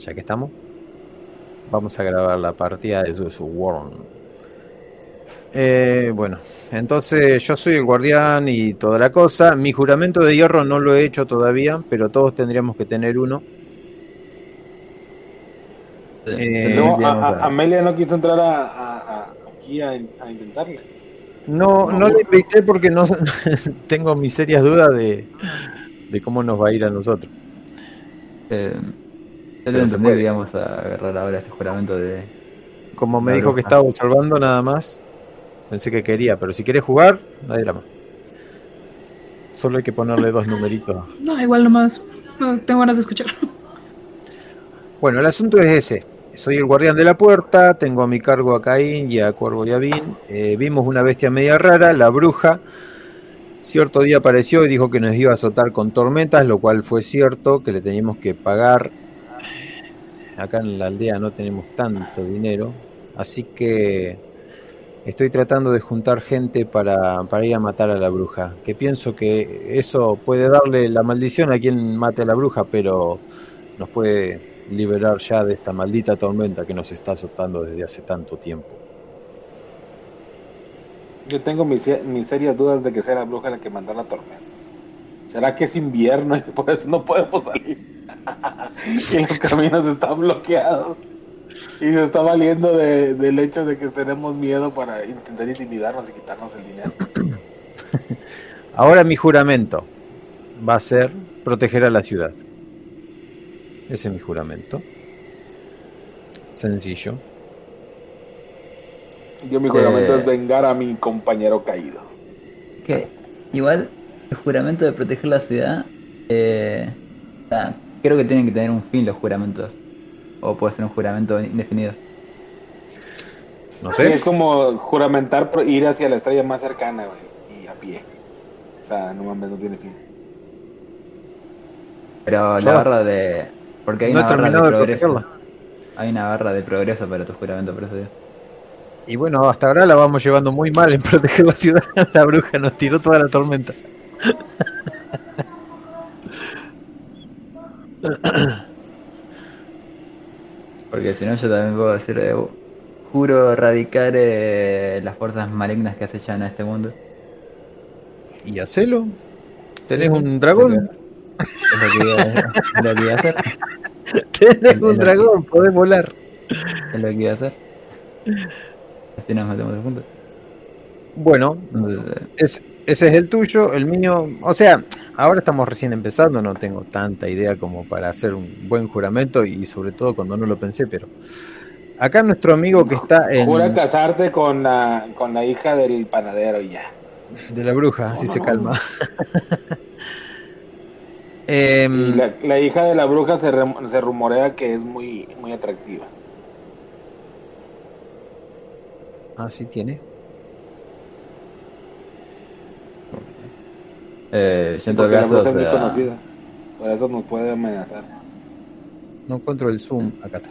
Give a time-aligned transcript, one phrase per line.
[0.00, 0.50] ya que estamos,
[1.70, 4.20] vamos a grabar la partida de su World.
[5.52, 6.38] Eh, bueno,
[6.70, 9.56] entonces yo soy el guardián y toda la cosa.
[9.56, 13.42] Mi juramento de hierro no lo he hecho todavía, pero todos tendríamos que tener uno.
[16.26, 16.78] Eh,
[17.40, 20.80] Amelia no quiso entrar a, aquí a, intentarle.
[21.46, 23.04] No, no, le invité porque no
[23.86, 25.26] tengo mis serias dudas de,
[26.22, 27.32] cómo nos va a ir a nosotros.
[28.50, 28.78] Eh,
[29.70, 32.24] yo entendí, digamos, a agarrar ahora este juramento de.
[32.94, 35.00] Como me dijo que estaba observando nada más,
[35.70, 37.84] pensé que quería, pero si quieres jugar, nadie la más.
[39.50, 41.04] Solo hay que ponerle dos numeritos.
[41.20, 42.00] No, igual nomás.
[42.38, 43.26] No, tengo ganas de escuchar.
[45.00, 46.06] Bueno, el asunto es ese.
[46.34, 49.66] Soy el guardián de la puerta, tengo a mi cargo a Caín y a Cuervo
[49.66, 50.16] y a Vin.
[50.28, 52.60] Eh, vimos una bestia media rara, la bruja.
[53.62, 57.02] Cierto día apareció y dijo que nos iba a azotar con tormentas, lo cual fue
[57.02, 58.90] cierto, que le teníamos que pagar.
[60.40, 62.72] Acá en la aldea no tenemos tanto dinero,
[63.16, 64.18] así que
[65.04, 68.54] estoy tratando de juntar gente para, para ir a matar a la bruja.
[68.64, 73.18] Que pienso que eso puede darle la maldición a quien mate a la bruja, pero
[73.78, 78.36] nos puede liberar ya de esta maldita tormenta que nos está azotando desde hace tanto
[78.36, 78.68] tiempo.
[81.28, 84.44] Yo tengo mis, serias dudas de que sea la bruja la que mandó la tormenta.
[85.26, 87.99] ¿Será que es invierno y por eso no podemos salir?
[89.12, 90.96] Y los caminos están bloqueados.
[91.80, 96.54] Y se está valiendo del hecho de que tenemos miedo para intentar intimidarnos y quitarnos
[96.54, 96.92] el dinero.
[98.76, 99.84] Ahora mi juramento
[100.66, 101.10] va a ser
[101.44, 102.32] proteger a la ciudad.
[103.88, 104.80] Ese es mi juramento.
[106.50, 107.14] Sencillo.
[109.50, 112.02] Yo mi juramento es eh, vengar a mi compañero caído.
[112.86, 113.08] Que
[113.52, 113.88] igual
[114.30, 115.86] el juramento de proteger la ciudad,
[116.28, 116.90] eh,
[118.02, 119.72] creo que tienen que tener un fin los juramentos.
[120.40, 121.92] O puede ser un juramento indefinido.
[123.82, 124.12] No sé.
[124.12, 127.06] es como juramentar ir hacia la estrella más cercana,
[127.62, 128.02] y a pie.
[128.82, 129.92] O sea, no mames, no tiene fin.
[132.24, 135.24] Pero la barra de porque hay una barra de progreso.
[135.96, 137.96] Hay una barra de progreso para tu juramento, por eso
[139.06, 141.82] Y bueno, hasta ahora la vamos llevando muy mal en proteger la ciudad.
[142.12, 143.72] La bruja nos tiró toda la tormenta.
[150.90, 152.34] Porque si no, yo también puedo decir: eh,
[153.12, 156.92] juro erradicar eh, las fuerzas malignas que acechan a este mundo.
[158.44, 159.06] ¿Y hacelo?
[159.86, 160.90] ¿Tenés un dragón?
[161.38, 161.82] Es
[162.82, 163.34] lo que iba, a hacer.
[164.38, 166.12] Tienes un dragón, podés volar.
[166.94, 167.52] Es lo que iba a hacer.
[169.18, 170.02] Así nos metemos de punto.
[171.16, 171.58] Bueno,
[172.90, 174.28] ese es el tuyo, el mío.
[174.42, 174.82] O sea,
[175.16, 179.64] ahora estamos recién empezando, no tengo tanta idea como para hacer un buen juramento y
[179.64, 181.08] sobre todo cuando no lo pensé, pero.
[181.98, 183.46] Acá nuestro amigo que está en.
[183.46, 186.90] Jura casarte con la, con la hija del panadero y ya.
[187.54, 188.80] De la bruja, así se calma.
[191.52, 193.50] Em, la, hija de la bruja se,
[193.88, 196.06] se, rumorea que es muy, muy atractiva.
[199.36, 199.98] Ah, sí tiene.
[204.32, 206.16] Eh, en todo caso, es muy conocida.
[206.78, 208.04] Por eso nos puede amenazar.
[209.28, 210.12] No encuentro el zoom.
[210.22, 210.50] Acá está.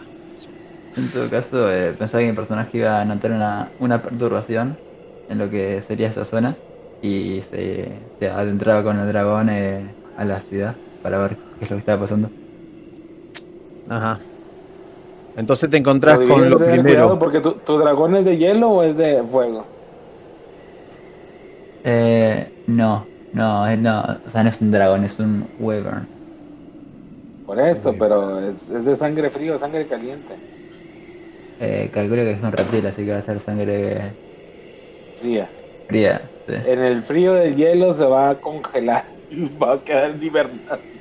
[0.97, 4.78] En todo caso, eh, pensaba que mi personaje iba a notar una, una perturbación
[5.29, 6.56] en lo que sería esa zona
[7.01, 11.72] y se, se adentraba con el dragón eh, a la ciudad para ver qué es
[11.72, 12.29] lo que estaba pasando.
[13.88, 14.19] Ajá.
[15.38, 17.18] Entonces te encontrás con lo primero.
[17.18, 19.66] Porque tu, tu, dragón es de hielo o es de fuego.
[21.84, 26.07] Eh, no, no, no, o sea, no es un dragón, es un wyvern.
[27.45, 30.35] Por eso, pero es, es, de sangre fría o sangre caliente.
[31.59, 34.13] Eh, calculo que es un reptil, así que va a ser sangre
[35.19, 35.50] fría.
[35.88, 36.53] Fría, sí.
[36.66, 39.06] En el frío del hielo se va a congelar.
[39.62, 41.00] va a quedar en hibernación.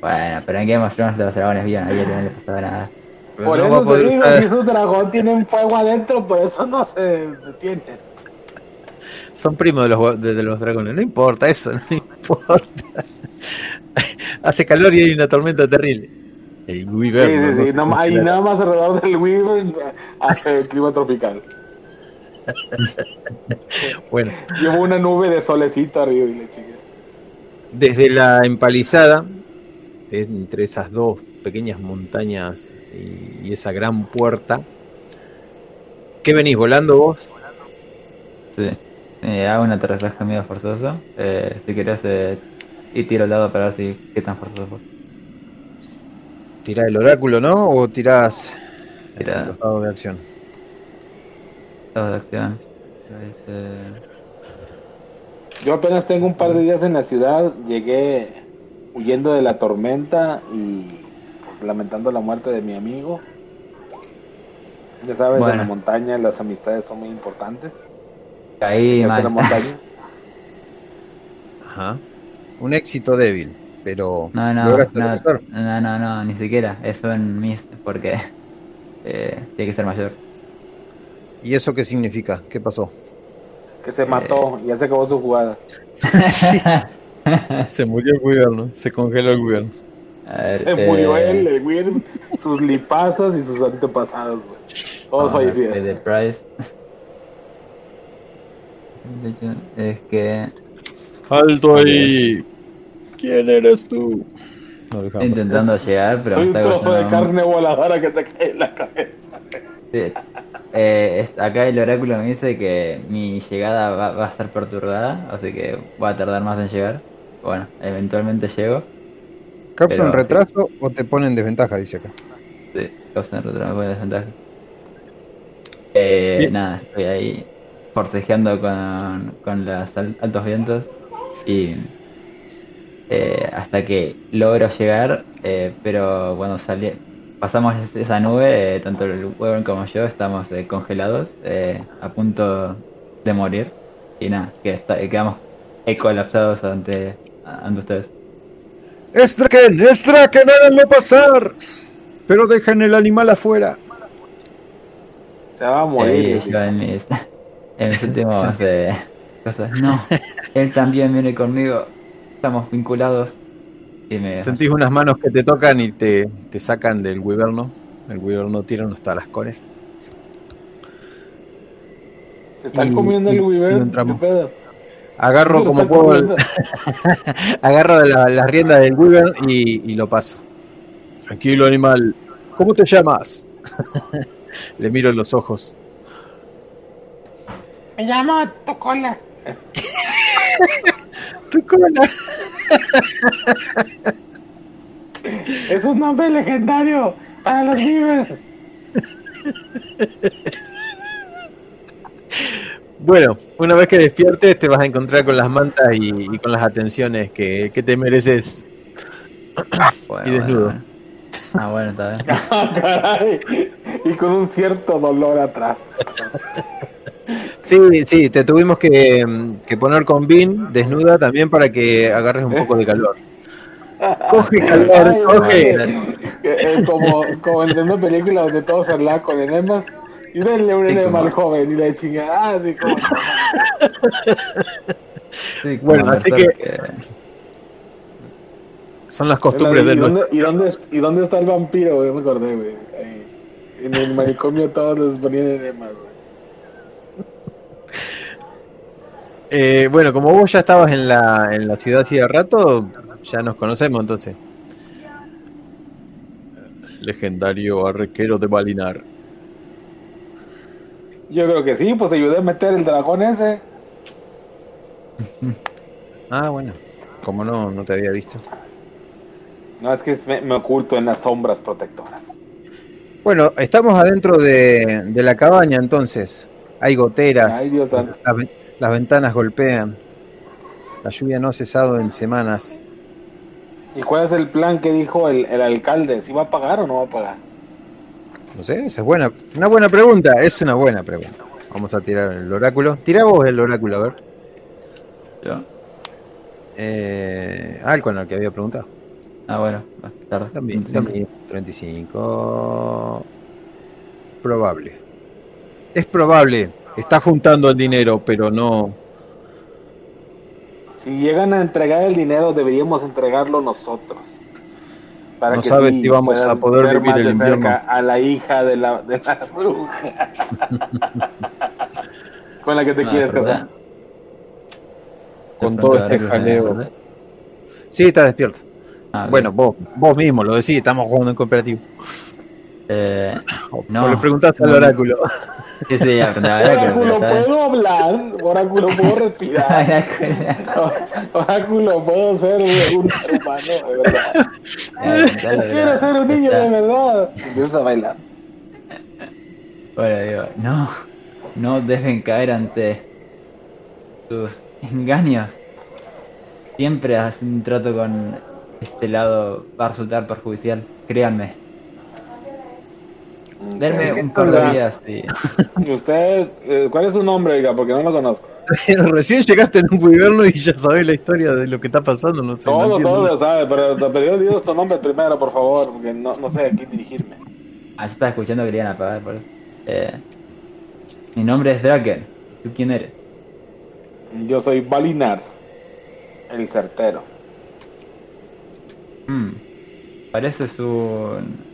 [0.00, 2.90] Bueno, pero en Game of Thrones los dragones bien, ahí no le pasaba nada.
[3.36, 8.11] por eso te digo, si su dragón tienen fuego adentro, por eso no se detienen.
[9.34, 13.04] Son primos de los, de, los dragones, no importa eso, no importa.
[14.42, 16.10] Hace calor y hay una tormenta terrible.
[16.66, 17.54] El Weaver.
[17.54, 17.72] Sí, sí, sí.
[17.72, 19.72] No, hay nada más alrededor del Weaver
[20.20, 21.42] hace clima tropical.
[24.10, 24.32] bueno.
[24.60, 26.72] Llevo una nube de solecito arriba y le chiqué.
[27.72, 29.24] Desde la empalizada,
[30.10, 34.62] entre esas dos pequeñas montañas y, esa gran puerta,
[36.22, 37.30] ¿qué venís volando vos?
[38.56, 38.70] Sí,
[39.22, 41.00] eh, hago un aterrizaje medio forzoso.
[41.16, 42.38] Eh, si querés, eh,
[42.92, 44.78] y tiro al lado para ver si qué tan forzoso fue.
[46.64, 47.66] ¿Tirás el oráculo, no?
[47.68, 48.52] ¿O tirás
[49.16, 49.42] Tira.
[49.42, 50.18] eh, los dados de acción?
[51.94, 52.60] Dados de acción.
[55.64, 58.32] Yo apenas tengo un par de días en la ciudad, llegué
[58.94, 60.88] huyendo de la tormenta y
[61.44, 63.20] pues lamentando la muerte de mi amigo.
[65.06, 67.91] Ya sabes, en la montaña las amistades son muy importantes.
[68.68, 69.78] La montaña.
[71.66, 71.98] Ajá.
[72.60, 74.86] Un éxito débil, pero No, no, no,
[75.50, 76.78] no, no, no, ni siquiera.
[76.82, 78.18] Eso en mis, porque
[79.04, 80.12] eh, tiene que ser mayor.
[81.42, 82.42] ¿Y eso qué significa?
[82.48, 82.92] ¿Qué pasó?
[83.84, 85.58] que se mató, ya se acabó su jugada.
[86.22, 86.58] Sí.
[87.66, 89.70] Se murió el gobierno, se congeló el gobierno.
[90.26, 92.02] Ver, Se murió eh, él, el Will,
[92.36, 94.58] sus lipazos y sus antepasados, güey.
[95.08, 96.81] Todos vamos a
[99.76, 100.48] Es que
[101.28, 102.44] ¡Alto ahí!
[103.16, 104.26] ¿Quién eres tú?
[104.92, 105.26] No, dejamos.
[105.26, 108.74] estoy intentando llegar, pero Soy un trozo de carne voladora que te cae en la
[108.74, 109.40] cabeza.
[109.92, 110.12] Sí.
[110.74, 115.52] Eh, acá el oráculo me dice que mi llegada va, va a estar perturbada, así
[115.52, 117.00] que va a tardar más en llegar.
[117.42, 118.82] Bueno, eventualmente llego.
[119.74, 120.16] ¿Causa Pero un sí.
[120.18, 121.76] retraso o te pone en desventaja?
[121.76, 122.12] Dice acá.
[122.74, 124.26] Sí, causa un retraso, me pone desventaja.
[125.94, 127.46] Eh, nada, estoy ahí
[127.94, 130.84] forcejeando con, con los al- altos vientos
[131.46, 131.74] y
[133.10, 136.92] eh, hasta que logro llegar, eh, pero cuando salí,
[137.40, 142.08] pasamos es- esa nube, eh, tanto el Weber como yo estamos eh, congelados, eh, a
[142.08, 142.76] punto
[143.24, 143.70] de morir
[144.20, 145.36] y nada, que está- quedamos
[145.98, 148.10] colapsados ante, ante ustedes.
[149.12, 149.78] ¡Es Draken!
[149.80, 150.48] ¡Es Draken!
[150.48, 151.52] ¡Háganlo pasar!
[152.26, 153.76] Pero dejan el animal afuera.
[155.58, 156.40] Se va a morir.
[157.82, 158.94] En mis últimos eh,
[159.44, 159.80] cosas.
[159.80, 160.00] No,
[160.54, 161.86] él también viene conmigo.
[162.34, 163.30] Estamos vinculados.
[164.10, 164.36] Y me.
[164.38, 167.70] Sentís unas manos que te tocan y te, te sacan del wiberno.
[168.08, 169.70] El wiberno tira unos tarascones.
[172.62, 173.72] Se están Y- comiendo el y Weaver.
[173.72, 174.20] no ¿Qué entramos.
[174.20, 174.50] pedo?
[175.18, 176.34] Agarro como puedo, el-
[177.62, 180.36] agarro la- las riendas del wiber y, y lo paso.
[181.24, 182.14] Tranquilo, animal.
[182.56, 183.48] ¿Cómo te llamas?
[184.78, 185.74] Le miro en los ojos.
[187.96, 189.18] Me llamo Tocola.
[191.50, 192.08] Tu cola.
[195.68, 198.40] Es un nombre legendario para los Beavers.
[203.00, 206.52] Bueno, una vez que despiertes te vas a encontrar con las mantas y, y con
[206.52, 208.64] las atenciones que, que te mereces.
[210.08, 210.64] Bueno, y desnudo.
[210.64, 210.84] bueno.
[211.54, 212.26] Ah, bueno, está bien.
[212.50, 213.40] Ah, caray.
[214.04, 215.76] Y con un cierto dolor atrás.
[217.60, 219.24] Sí, sí, te tuvimos que,
[219.66, 223.16] que poner con Vin desnuda también para que agarres un poco de calor.
[224.30, 225.74] Coge calor, Ay, coge.
[226.42, 229.86] Eh, como, como en una película donde todos hablan con enemas.
[230.34, 232.54] Y denle un enema al joven y la chingada.
[232.54, 232.96] Ah, sí, como.
[235.62, 236.52] Sí, Bueno, así que-
[239.08, 240.10] Son las ¿Y costumbres de los...
[240.10, 242.10] dónde, y, dónde, ¿Y dónde está el vampiro, güey?
[242.12, 242.74] Me acordé, güey.
[242.98, 243.26] Ahí.
[243.82, 245.90] En el manicomio todos les ponían enemas,
[249.54, 252.88] Eh, bueno, como vos ya estabas en la, en la ciudad hace rato,
[253.22, 254.34] ya nos conocemos entonces.
[257.02, 259.04] Legendario arquero de Balinar.
[261.28, 263.60] Yo creo que sí, pues ayudé a meter el dragón ese.
[266.30, 266.72] Ah, bueno.
[267.22, 268.38] Como no, no te había visto.
[269.82, 272.22] No, es que me, me oculto en las sombras protectoras.
[273.22, 276.48] Bueno, estamos adentro de, de la cabaña entonces.
[276.80, 277.60] Hay goteras.
[277.60, 278.16] Ay, Dios las,
[278.82, 279.96] las ventanas golpean.
[281.04, 282.80] La lluvia no ha cesado en semanas.
[283.94, 286.20] ¿Y cuál es el plan que dijo el, el alcalde?
[286.20, 287.36] ¿Si va a pagar o no va a pagar?
[288.56, 289.30] No sé, esa es buena.
[289.56, 290.32] Una buena pregunta.
[290.42, 291.44] Es una buena pregunta.
[291.72, 292.96] Vamos a tirar el oráculo.
[292.96, 294.14] Tira vos el oráculo, a ver.
[295.44, 295.60] yo.
[296.76, 298.88] Eh, ah, el con el que había preguntado.
[299.46, 299.84] Ah, bueno,
[300.28, 300.50] tarde.
[300.52, 301.04] También, 25.
[301.04, 303.24] también 35.
[304.42, 304.92] Probable.
[305.94, 306.81] Es probable.
[306.96, 308.92] Está juntando el dinero, pero no.
[310.96, 314.38] Si llegan a entregar el dinero, deberíamos entregarlo nosotros.
[315.40, 317.82] Para No sabes si vamos a poder vivir más el de cerca invierno.
[317.88, 320.30] a la hija de la, de la bruja.
[322.64, 323.52] Con la que te No, quieres verdad.
[323.52, 323.68] casar.
[325.58, 326.90] Con todo este que jaleo.
[327.90, 328.58] Sí, está despierto.
[329.12, 329.26] Ah.
[329.30, 331.80] Bueno, vos, vos mismo lo decís, estamos jugando en cooperativo.
[332.94, 333.34] Eh,
[333.88, 335.16] No, le preguntás al no, oráculo.
[335.88, 337.18] Sí, sí, Oráculo.
[337.18, 338.32] ¿puedo hablar?
[338.42, 340.06] Oráculo, ¿puedo respirar?
[341.32, 342.62] Oráculo, ¿puedo ser
[342.96, 344.46] un ser humano de verdad?
[345.70, 347.30] Quiero ser un niño de verdad.
[347.36, 348.16] Empiezas a bailar.
[349.96, 350.88] Bueno, digo, no,
[351.56, 353.02] no deben caer ante
[354.28, 355.50] tus engaños.
[356.76, 358.36] Siempre hacen un trato con
[358.80, 361.61] este lado va a resultar perjudicial, créanme.
[363.78, 365.24] Denme un par de días y...
[365.84, 367.74] ¿Y usted, eh, cuál es su nombre, oiga?
[367.74, 368.48] Porque no lo conozco.
[368.86, 372.42] Recién llegaste en un gobierno y ya sabes la historia de lo que está pasando,
[372.42, 372.68] no sé.
[372.68, 375.92] no Todo, entiendo todo lo sabe, pero te pedí dios tu nombre primero, por favor,
[375.92, 377.36] porque no, no sé a quién dirigirme.
[377.96, 379.44] Ah, yo estaba escuchando que le iban a pagar por eso.
[379.86, 380.12] Eh,
[381.34, 382.26] mi nombre es Draken.
[382.62, 383.10] ¿Tú quién eres?
[384.46, 385.42] Yo soy Balinar,
[386.50, 387.22] el certero.
[389.26, 389.50] Hmm,
[390.30, 391.71] pareces un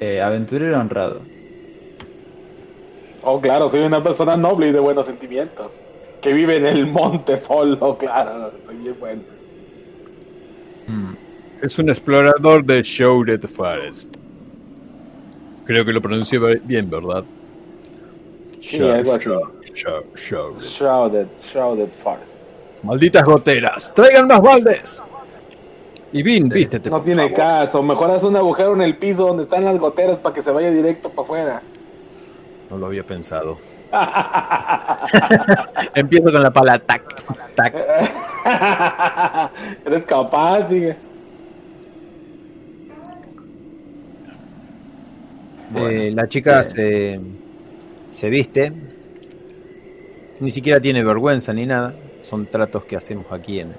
[0.00, 1.20] eh, aventurero honrado.
[3.22, 5.72] Oh, claro, soy una persona noble y de buenos sentimientos.
[6.20, 8.52] Que vive en el monte solo, claro.
[8.64, 9.22] Soy bien bueno.
[10.86, 11.14] Hmm,
[11.62, 14.16] Es un explorador de Shrouded Forest.
[15.64, 17.24] Creo que lo pronuncié bien, ¿verdad?
[18.60, 19.28] Sí, algo así.
[22.02, 22.38] Forest.
[22.82, 25.02] Malditas goteras, traigan más baldes.
[26.12, 26.88] Y Vin, vístete.
[26.90, 27.36] No tiene favor.
[27.36, 27.82] caso.
[27.82, 30.70] Mejor haz un agujero en el piso donde están las goteras para que se vaya
[30.70, 31.62] directo para afuera.
[32.70, 33.58] No lo había pensado.
[35.94, 37.02] Empiezo con la pala tac,
[37.54, 37.74] tac.
[39.86, 40.96] Eres capaz, sigue.
[45.74, 46.70] Eh, la chica bien.
[46.70, 47.20] se,
[48.18, 48.72] se viste.
[50.40, 51.94] Ni siquiera tiene vergüenza ni nada.
[52.22, 53.74] Son tratos que hacemos aquí en.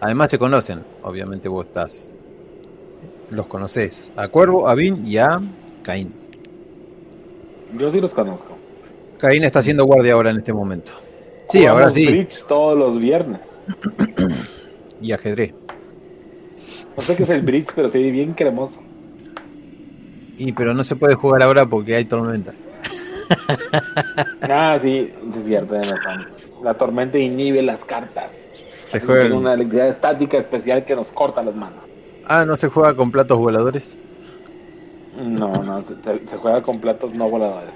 [0.00, 0.84] Además se conocen.
[1.02, 2.12] Obviamente vos estás.
[3.30, 4.12] Los conocés.
[4.16, 5.40] A Cuervo, a Vin y a
[5.82, 6.12] Caín.
[7.78, 8.56] Yo sí los conozco.
[9.18, 10.92] Caín está haciendo guardia ahora en este momento.
[11.48, 12.06] Sí, ahora sí.
[12.06, 13.40] Bridge todos los viernes.
[15.00, 15.52] Y ajedrez.
[16.96, 18.80] No sé qué es el bridge, pero sí, bien cremoso.
[20.38, 22.54] Y pero no se puede jugar ahora porque hay tormenta.
[24.42, 26.28] Ah, sí, sí es cierto, razón.
[26.62, 28.46] La tormenta inhibe las cartas.
[28.52, 29.22] Se Así juega.
[29.22, 31.84] Tiene una electricidad estática especial que nos corta las manos.
[32.26, 33.98] Ah, no se juega con platos voladores.
[35.16, 37.74] No, no, se, juega con platos no voladores.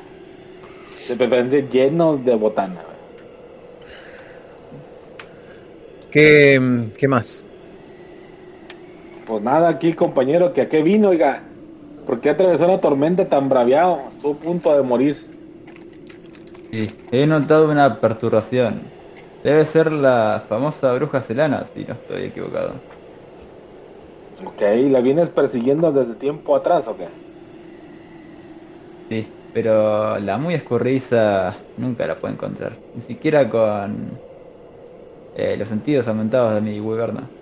[1.08, 2.82] De preferencia llenos de botana.
[6.10, 7.44] ¿Qué, qué más?
[9.26, 11.42] Pues nada, aquí compañero, que a qué vino, oiga.
[12.06, 14.00] ¿Por qué atravesó la tormenta tan braviado?
[14.08, 15.27] Estuvo a punto de morir.
[16.70, 18.94] Sí, he notado una perturbación.
[19.42, 22.84] Debe ser la famosa bruja Celana, si no estoy equivocado.
[24.44, 24.60] Ok,
[24.90, 27.08] ¿la vienes persiguiendo desde tiempo atrás o qué?
[29.10, 32.82] Sí, pero la muy escurridiza nunca la puedo encontrar.
[32.92, 34.22] Ni siquiera con
[35.34, 37.34] eh, los sentidos aumentados de mi wyverna.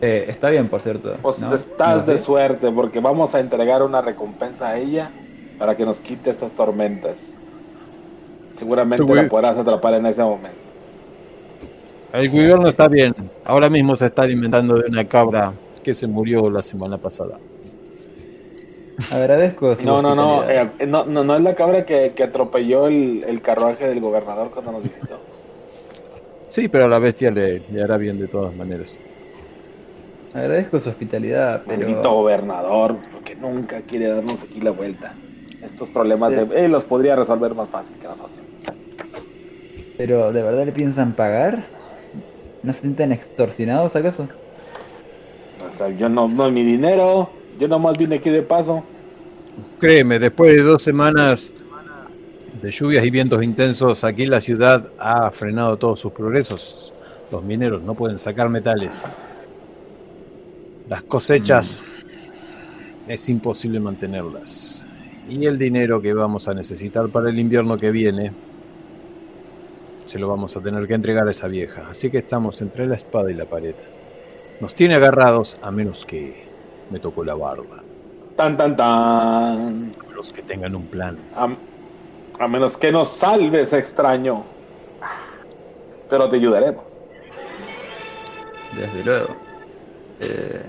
[0.00, 1.16] Eh, está bien, por cierto.
[1.22, 1.54] Pues ¿no?
[1.54, 5.18] estás ¿No de suerte porque vamos a entregar una recompensa a ella
[5.56, 7.40] para que nos quite estas tormentas.
[8.56, 10.58] Seguramente la podrás atrapar en ese momento.
[12.12, 13.14] El gobierno está bien.
[13.44, 17.38] Ahora mismo se está alimentando de una cabra que se murió la semana pasada.
[19.12, 22.86] Agradezco su No, no, no, eh, no, no, no es la cabra que, que atropelló
[22.86, 25.18] el, el carruaje del gobernador cuando nos visitó.
[26.48, 29.00] Sí, pero a la bestia le, le hará bien de todas maneras.
[30.32, 31.78] Agradezco su hospitalidad, pero...
[31.78, 35.14] Maldito gobernador, porque nunca quiere darnos aquí la vuelta.
[35.64, 38.38] Estos problemas de- él los podría resolver más fácil que nosotros.
[39.96, 41.64] Pero, ¿de verdad le piensan pagar?
[42.62, 44.28] ¿No se sienten extorsionados acaso?
[45.66, 48.82] O sea, yo no, no es mi dinero, yo nomás vine aquí de paso.
[49.78, 51.54] Créeme, después de dos semanas
[52.60, 56.92] de lluvias y vientos intensos, aquí la ciudad ha frenado todos sus progresos.
[57.30, 59.04] Los mineros no pueden sacar metales.
[60.88, 61.82] Las cosechas
[63.08, 64.83] es imposible mantenerlas.
[65.28, 68.32] Y el dinero que vamos a necesitar para el invierno que viene
[70.04, 71.88] se lo vamos a tener que entregar a esa vieja.
[71.90, 73.74] Así que estamos entre la espada y la pared.
[74.60, 76.44] Nos tiene agarrados a menos que
[76.90, 77.82] me tocó la barba.
[78.36, 79.92] Tan, tan, tan.
[80.14, 81.18] Los que tengan un plan.
[81.34, 81.48] A,
[82.38, 84.44] a menos que nos salves, extraño.
[86.10, 86.96] Pero te ayudaremos.
[88.76, 89.36] Desde luego.
[90.20, 90.62] Eh,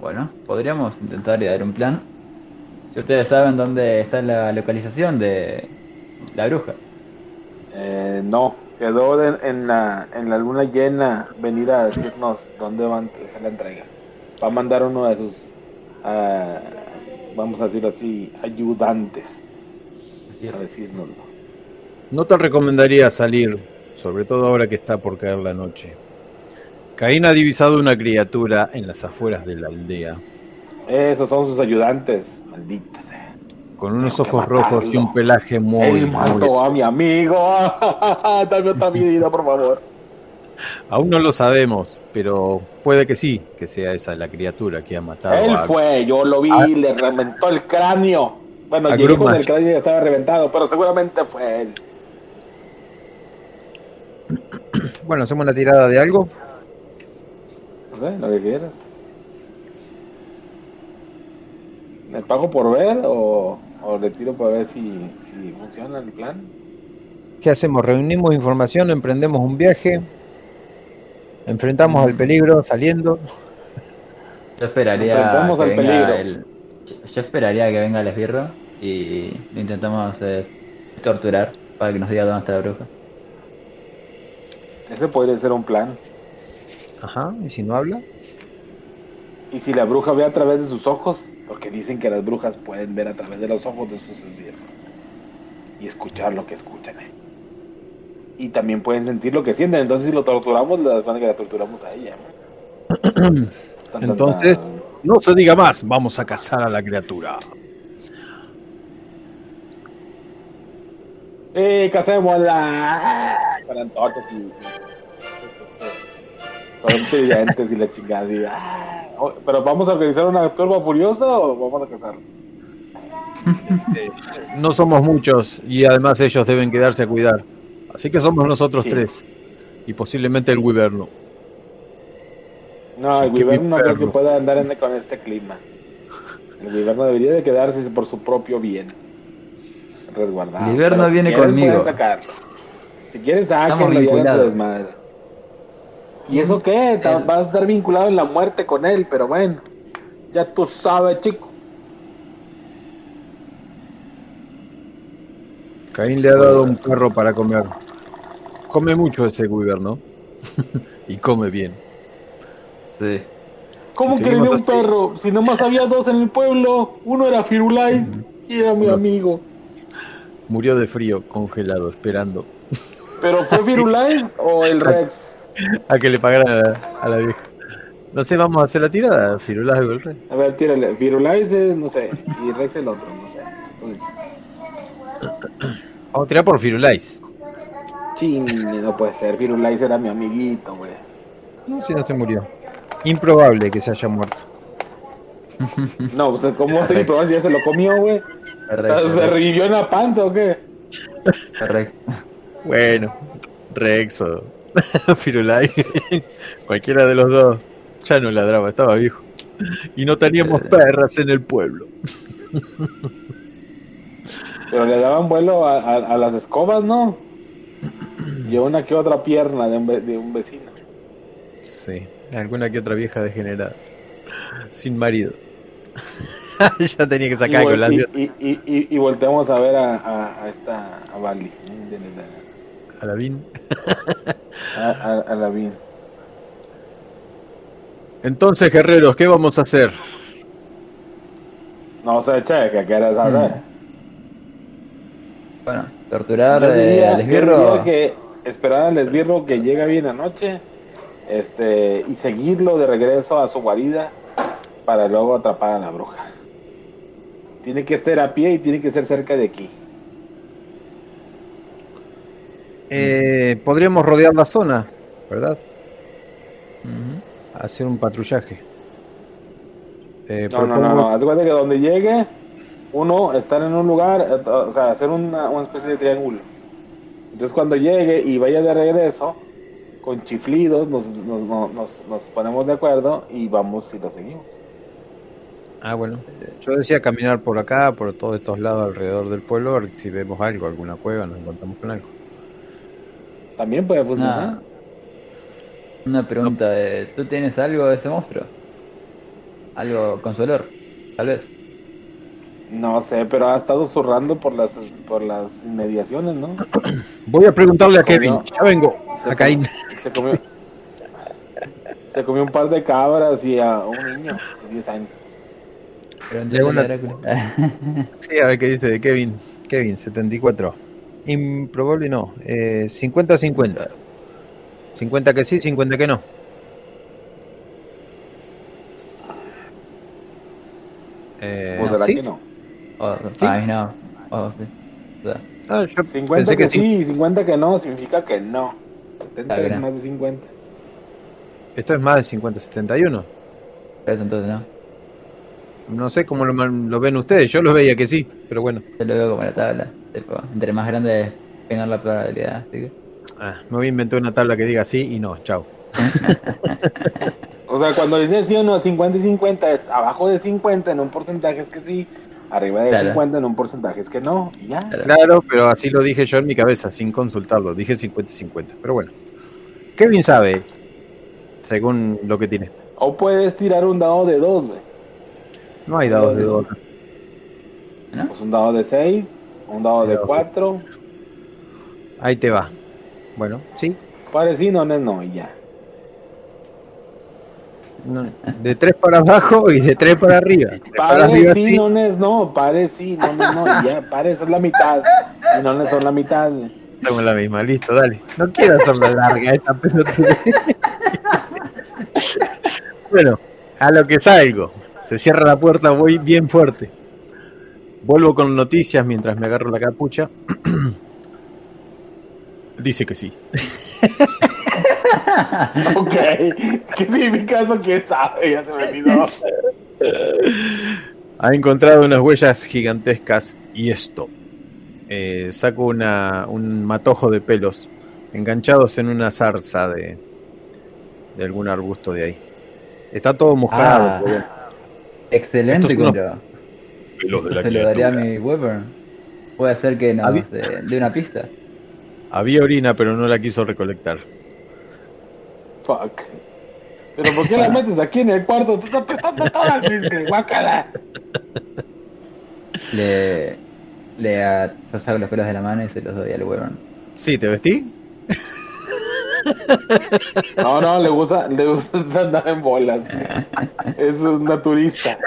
[0.00, 2.15] bueno, podríamos intentar dar un plan.
[2.96, 5.68] Ustedes saben dónde está la localización de
[6.34, 6.74] la bruja.
[7.74, 13.28] Eh, no, quedó en, la, en la luna llena venir a decirnos dónde van a
[13.28, 13.84] hacer la entrega.
[14.42, 15.52] Va a mandar uno de sus
[16.02, 16.58] ah,
[17.36, 19.42] vamos a decirlo así, ayudantes,
[20.52, 21.14] a decírnoslo.
[22.10, 23.58] No te recomendaría salir,
[23.94, 25.94] sobre todo ahora que está por caer la noche.
[26.94, 30.16] Caín ha divisado una criatura en las afueras de la aldea,
[30.88, 33.04] Esos son sus ayudantes, malditas.
[33.04, 33.34] sea.
[33.76, 37.36] con unos Tengo ojos rojos y un pelaje muy, Él muy- mató a mi amigo.
[38.50, 39.82] Dame otra vida, por favor.
[40.88, 45.02] Aún no lo sabemos, pero puede que sí, que sea esa la criatura que ha
[45.02, 45.58] matado Él a...
[45.66, 46.66] fue, yo lo vi, Ah.
[46.66, 48.36] le reventó el cráneo.
[48.70, 51.74] Bueno, A llegué con el cráneo y estaba reventado, pero seguramente fue él.
[55.06, 56.26] Bueno, hacemos una tirada de algo.
[57.92, 58.70] No sé, lo que quieras.
[62.10, 66.40] ¿Le pago por ver o, o le tiro para ver si, si funciona el plan?
[67.40, 67.84] ¿Qué hacemos?
[67.84, 68.90] ¿Reunimos información?
[68.90, 70.00] ¿Emprendemos un viaje?
[71.46, 73.18] ¿Enfrentamos al peligro saliendo?
[74.58, 76.14] Yo esperaría Enfrentamos que al peligro.
[76.14, 76.46] el,
[77.12, 78.48] yo esperaría que venga el esbirro
[78.80, 80.46] y lo intentamos eh,
[81.02, 82.86] torturar para que nos diga dónde está la bruja.
[84.90, 85.98] Ese podría ser un plan.
[87.02, 88.00] Ajá, ¿y si no habla?
[89.52, 92.56] Y si la bruja ve a través de sus ojos, porque dicen que las brujas
[92.56, 94.60] pueden ver a través de los ojos de sus esbirros
[95.80, 96.96] y escuchar lo que escuchan.
[98.38, 99.80] Y también pueden sentir lo que sienten.
[99.80, 102.16] Entonces, si lo torturamos, la van que la torturamos a ella.
[104.00, 104.82] Entonces, tan.
[105.02, 107.38] no se diga más, vamos a cazar a la criatura.
[111.54, 113.38] ¡Eh, casémosla!
[113.80, 114.52] Antorchas y.
[116.92, 118.32] y- la chingada.
[118.32, 119.08] y, ah,
[119.44, 122.20] Pero vamos a organizar una turba furiosa o vamos a cazarla?
[124.56, 127.40] No somos muchos y además ellos deben quedarse a cuidar.
[127.94, 128.90] Así que somos nosotros Sí.
[128.90, 129.24] tres.
[129.86, 131.08] Y posiblemente el Wyverno.
[132.98, 135.58] No, el gobierno no creo que pueda andar en- con este clima.
[136.60, 138.86] El gobierno debería de quedarse por su propio bien.
[140.14, 140.70] Resguardado.
[140.70, 141.84] El Iberno Pero si viene quieren, conmigo.
[143.12, 144.06] Si quieren, sáquenlo y
[144.44, 144.86] desmadre.
[146.28, 146.92] ¿Y eso qué?
[146.92, 149.60] El- Vas a estar vinculado en la muerte con él, pero bueno.
[150.32, 151.48] Ya tú sabes, chico.
[155.92, 157.64] Caín le ha dado un perro para comer.
[158.68, 159.98] Come mucho ese Wyverno.
[161.08, 161.74] y come bien.
[162.98, 163.22] Sí.
[163.94, 164.64] ¿Cómo Si que le dio un así.
[164.70, 165.16] perro?
[165.16, 167.00] Si nomás había dos en el pueblo.
[167.04, 168.08] Uno era Firulais
[168.46, 168.94] y era mi No.
[168.94, 169.40] amigo.
[170.48, 172.46] Murió de frío, congelado, esperando
[173.20, 175.32] ¿Pero fue Firulais o el Rex?
[175.88, 177.38] a que le pagaran a la, a la vieja.
[178.12, 180.16] No sé, vamos a hacer la tirada, Firulais o el rey.
[180.30, 180.96] A ver, tírale.
[180.96, 182.10] Firulais es, no sé.
[182.46, 183.40] Y Rex el otro, no sé.
[183.74, 184.08] Entonces,
[186.12, 187.20] Vamos a tirar por Firulais.
[188.14, 188.44] ching,
[188.82, 189.36] no puede ser.
[189.36, 190.92] Firulais era mi amiguito, güey.
[191.66, 192.46] No, si no se murió.
[193.04, 194.44] Improbable que se haya muerto.
[196.14, 198.22] No, pues, ¿cómo se probar si ya se lo comió, güey?
[198.68, 200.58] ¿Se revivió en la panza o qué?
[201.58, 202.12] correcto.
[202.64, 203.14] Bueno,
[203.74, 204.22] Rex
[205.08, 205.70] o Firulais.
[206.66, 207.58] Cualquiera de los dos.
[208.04, 209.22] Ya no ladraba, estaba viejo.
[209.96, 210.68] Y no teníamos Eh.
[210.70, 211.86] perras en el pueblo.
[214.70, 217.16] Pero le daban vuelo a, a- a las escobas, ¿no?
[218.50, 220.70] Y a una que otra pierna de un, ve- de un vecino.
[221.62, 223.72] Sí, alguna que otra vieja degenerada.
[224.70, 225.32] Sin marido.
[226.98, 227.64] ya tenía que sacar
[228.14, 231.50] y, y, y- y volteamos a ver a, a, a esta, a Bali,
[232.96, 233.44] de- a la Vin.
[234.74, 235.72] a, a, a la Vin.
[238.22, 239.90] Entonces, guerreros, ¿qué vamos a hacer?
[242.08, 243.62] No sé, che, ¿qué quieres hacer?
[245.64, 247.56] Bueno, torturar Yo eh, diría, al yo esbirro.
[247.66, 250.60] diría que esperar al esbirro que llega bien anoche
[251.28, 254.12] este, y seguirlo de regreso a su guarida
[254.84, 256.24] para luego atrapar a la bruja.
[257.62, 259.70] Tiene que ser a pie y tiene que ser cerca de aquí.
[262.90, 264.86] Eh, podríamos rodear la zona,
[265.28, 265.58] ¿verdad?
[267.54, 268.60] Hacer un patrullaje.
[270.28, 271.08] Eh, No, no, no, no.
[271.10, 272.26] Haz de cuenta que donde llegue,
[272.92, 276.38] uno estar en un lugar, eh, o sea, hacer una, una especie de triángulo.
[277.32, 279.36] Entonces cuando llegue y vaya de regreso,
[280.00, 284.46] con chiflidos, nos, nos, nos, nos- nos ponemos de acuerdo y vamos y lo seguimos.
[285.82, 286.18] Ah, bueno.
[286.60, 290.08] Yo decía caminar por acá, por todos estos lados alrededor del pueblo, a ver si
[290.10, 292.15] vemos algo, alguna cueva, nos encontramos con algo.
[293.56, 294.38] También puede funcionar.
[294.38, 294.62] Una,
[296.04, 298.44] una pregunta, eh, ¿tú tienes algo de ese monstruo?
[299.74, 300.68] Algo con su olor,
[301.16, 301.48] tal vez.
[302.70, 306.56] No sé, pero ha estado zurrando por las por las inmediaciones, ¿no?
[307.26, 308.20] Voy a preguntarle a Comió.
[308.20, 308.96] Kevin, ya vengo.
[309.22, 309.64] Se A Caín.
[309.64, 310.34] Se comió,
[312.08, 315.08] se comió un par de cabras y a un niño de 10 años.
[316.50, 316.82] Llegó una-.
[318.18, 319.36] Sí, a ver qué dice de Kevin.
[319.68, 320.74] Kevin, 74.
[321.26, 322.32] Improbable no.
[322.44, 323.88] Eh, 50-50.
[324.94, 326.20] 50 que sí, 50 que no.
[331.40, 332.14] Eh, ¿O será ¿sí?
[332.16, 332.38] que no?
[332.98, 333.46] O, Sí.
[333.46, 333.92] Mí no.
[334.30, 334.58] O sí.
[335.68, 336.80] Ah, yo 50 pensé que, que sí.
[336.80, 338.74] sí, 50 que no, significa que no.
[339.20, 340.46] 70 Está es más de 50.
[341.76, 343.22] Esto es más de 50-71.
[344.04, 344.62] por eso entonces no.
[345.88, 347.50] No sé cómo lo, man- lo ven ustedes.
[347.50, 348.82] Yo lo veía que sí, pero bueno.
[348.98, 349.88] Yo lo veo como la tabla.
[350.16, 351.32] Tipo, entre más grande es
[351.68, 352.56] menor la probabilidad.
[352.56, 352.92] Así que.
[353.38, 355.36] Ah, me voy a inventar una tabla que diga sí y no.
[355.38, 355.66] Chao.
[357.68, 361.00] O sea, cuando dice sí o no, 50 y 50 es abajo de 50 en
[361.00, 362.06] un porcentaje es que sí,
[362.48, 363.08] arriba de Claro.
[363.08, 364.78] 50 en un porcentaje es que no, y ya.
[364.78, 365.02] Claro.
[365.02, 367.74] Claro, pero así lo dije yo en mi cabeza, sin consultarlo.
[367.74, 368.74] Dije 50 y 50.
[368.80, 369.10] Pero bueno.
[369.96, 370.62] Kevin sabe,
[371.60, 372.70] según lo que tiene.
[372.96, 374.78] O puedes tirar un dado de 2, güey.
[375.86, 376.66] No hay dados de dos.
[378.12, 378.28] ¿No?
[378.28, 379.24] Pues un dado de 6,
[379.68, 380.80] un dado de Pero- 4.
[382.20, 382.70] Ahí te va.
[383.36, 383.94] Bueno, sí.
[384.32, 385.50] Pares sí, no, no, y ya.
[388.04, 388.24] No,
[388.62, 390.70] de tres para abajo y de tres para arriba.
[390.70, 391.76] Tres para Pares arriba, sí, sí.
[391.76, 394.08] no, es no, no, no, no, y ya.
[394.08, 395.02] Pares es la mitad,
[395.58, 396.52] y no son la mitad.
[397.00, 398.20] Estamos en la misma, listo, dale.
[398.36, 400.12] No quiero hacerla larga esta pelota.
[403.10, 403.38] bueno,
[403.78, 404.72] a lo que salgo.
[405.02, 406.90] Se cierra la puerta, voy bien fuerte.
[408.06, 410.30] Vuelvo con noticias mientras me agarro la capucha.
[412.78, 413.32] Dice que sí.
[415.94, 416.14] Ok,
[416.96, 417.80] ¿qué significa eso?
[417.80, 418.52] ¿Quién sabe?
[418.52, 419.28] Ya se me olvidó.
[421.38, 424.28] Ha encontrado unas huellas gigantescas y esto.
[425.08, 427.90] Eh, saco una, un matojo de pelos
[428.32, 430.18] enganchados en una zarza de,
[431.36, 432.38] de algún arbusto de ahí.
[433.12, 434.24] Está todo mojado.
[434.26, 434.68] Ah.
[435.30, 436.14] Excelente, unos.
[437.16, 438.80] Pelos de la Se lo daría a mi Weber.
[439.56, 441.48] Puede ser que nos Habí- eh, dé una pista.
[442.30, 444.18] Había orina, pero no la quiso recolectar.
[445.84, 446.22] Fuck.
[447.16, 448.78] Pero ¿por qué la metes aquí en el cuarto?
[448.78, 450.88] Te estás prestando todas mis guácala.
[452.92, 453.56] Le,
[454.18, 456.68] le a- saco los pelos de la mano y se los doy al Weber.
[457.14, 457.90] Sí, ¿te vestí?
[460.62, 463.08] No, no, le gusta, le gusta andar en bolas.
[463.96, 465.18] Es un naturista.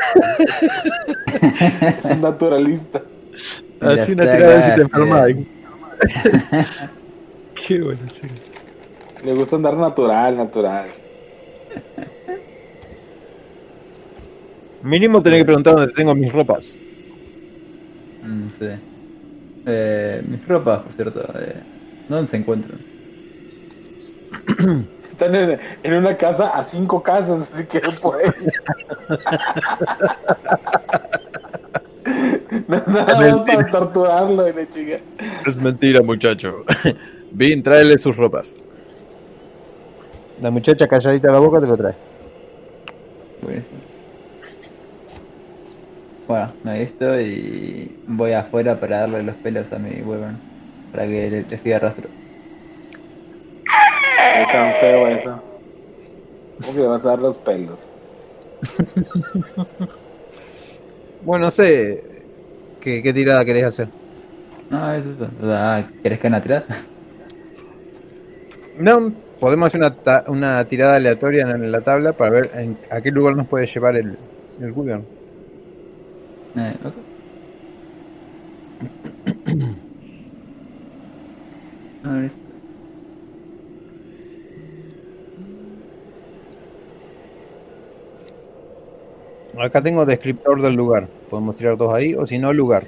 [1.99, 3.01] Es un naturalista.
[3.81, 5.29] Mira, Así ver si te enfermabas.
[5.29, 5.45] eh.
[7.55, 8.27] Qué bueno, sí.
[9.23, 10.87] Le gusta andar natural, natural.
[14.81, 16.77] Mínimo tenés que preguntar dónde tengo mis ropas.
[18.23, 18.67] Mm, sí.
[19.65, 21.21] Eh, mis ropas, por cierto.
[21.39, 21.55] Eh,
[22.07, 22.79] ¿Dónde se encuentran?
[25.09, 28.33] Están en, en una casa a cinco casas, así que no pueden.
[32.67, 34.99] Nada más para torturarlo y la chica.
[35.45, 36.63] Es mentira, muchacho.
[37.31, 38.53] Vin, tráele sus ropas.
[40.41, 41.95] La muchacha calladita la boca te lo trae.
[43.41, 43.79] Buenísimo.
[46.27, 50.31] Bueno, me visto y voy afuera para darle los pelos a mi Weber.
[50.91, 52.09] Para que le, le siga rastro.
[54.19, 55.43] Es tan feo eso.
[56.61, 57.79] ¿Cómo que vas a dar los pelos?
[61.21, 62.01] Bueno, no sé
[62.79, 63.89] qué, qué tirada querés hacer.
[64.69, 65.29] No, es eso.
[65.41, 66.65] O sea, ¿querés que una tirada?
[68.77, 73.01] No, podemos hacer una, ta- una tirada aleatoria en la tabla para ver en- a
[73.01, 74.17] qué lugar nos puede llevar el,
[74.59, 75.07] el Wyvern.
[76.55, 76.95] Eh, ok.
[82.03, 82.49] A ver, esto.
[89.59, 91.07] Acá tengo descriptor del lugar.
[91.29, 92.87] Podemos tirar dos ahí, o si no, lugar.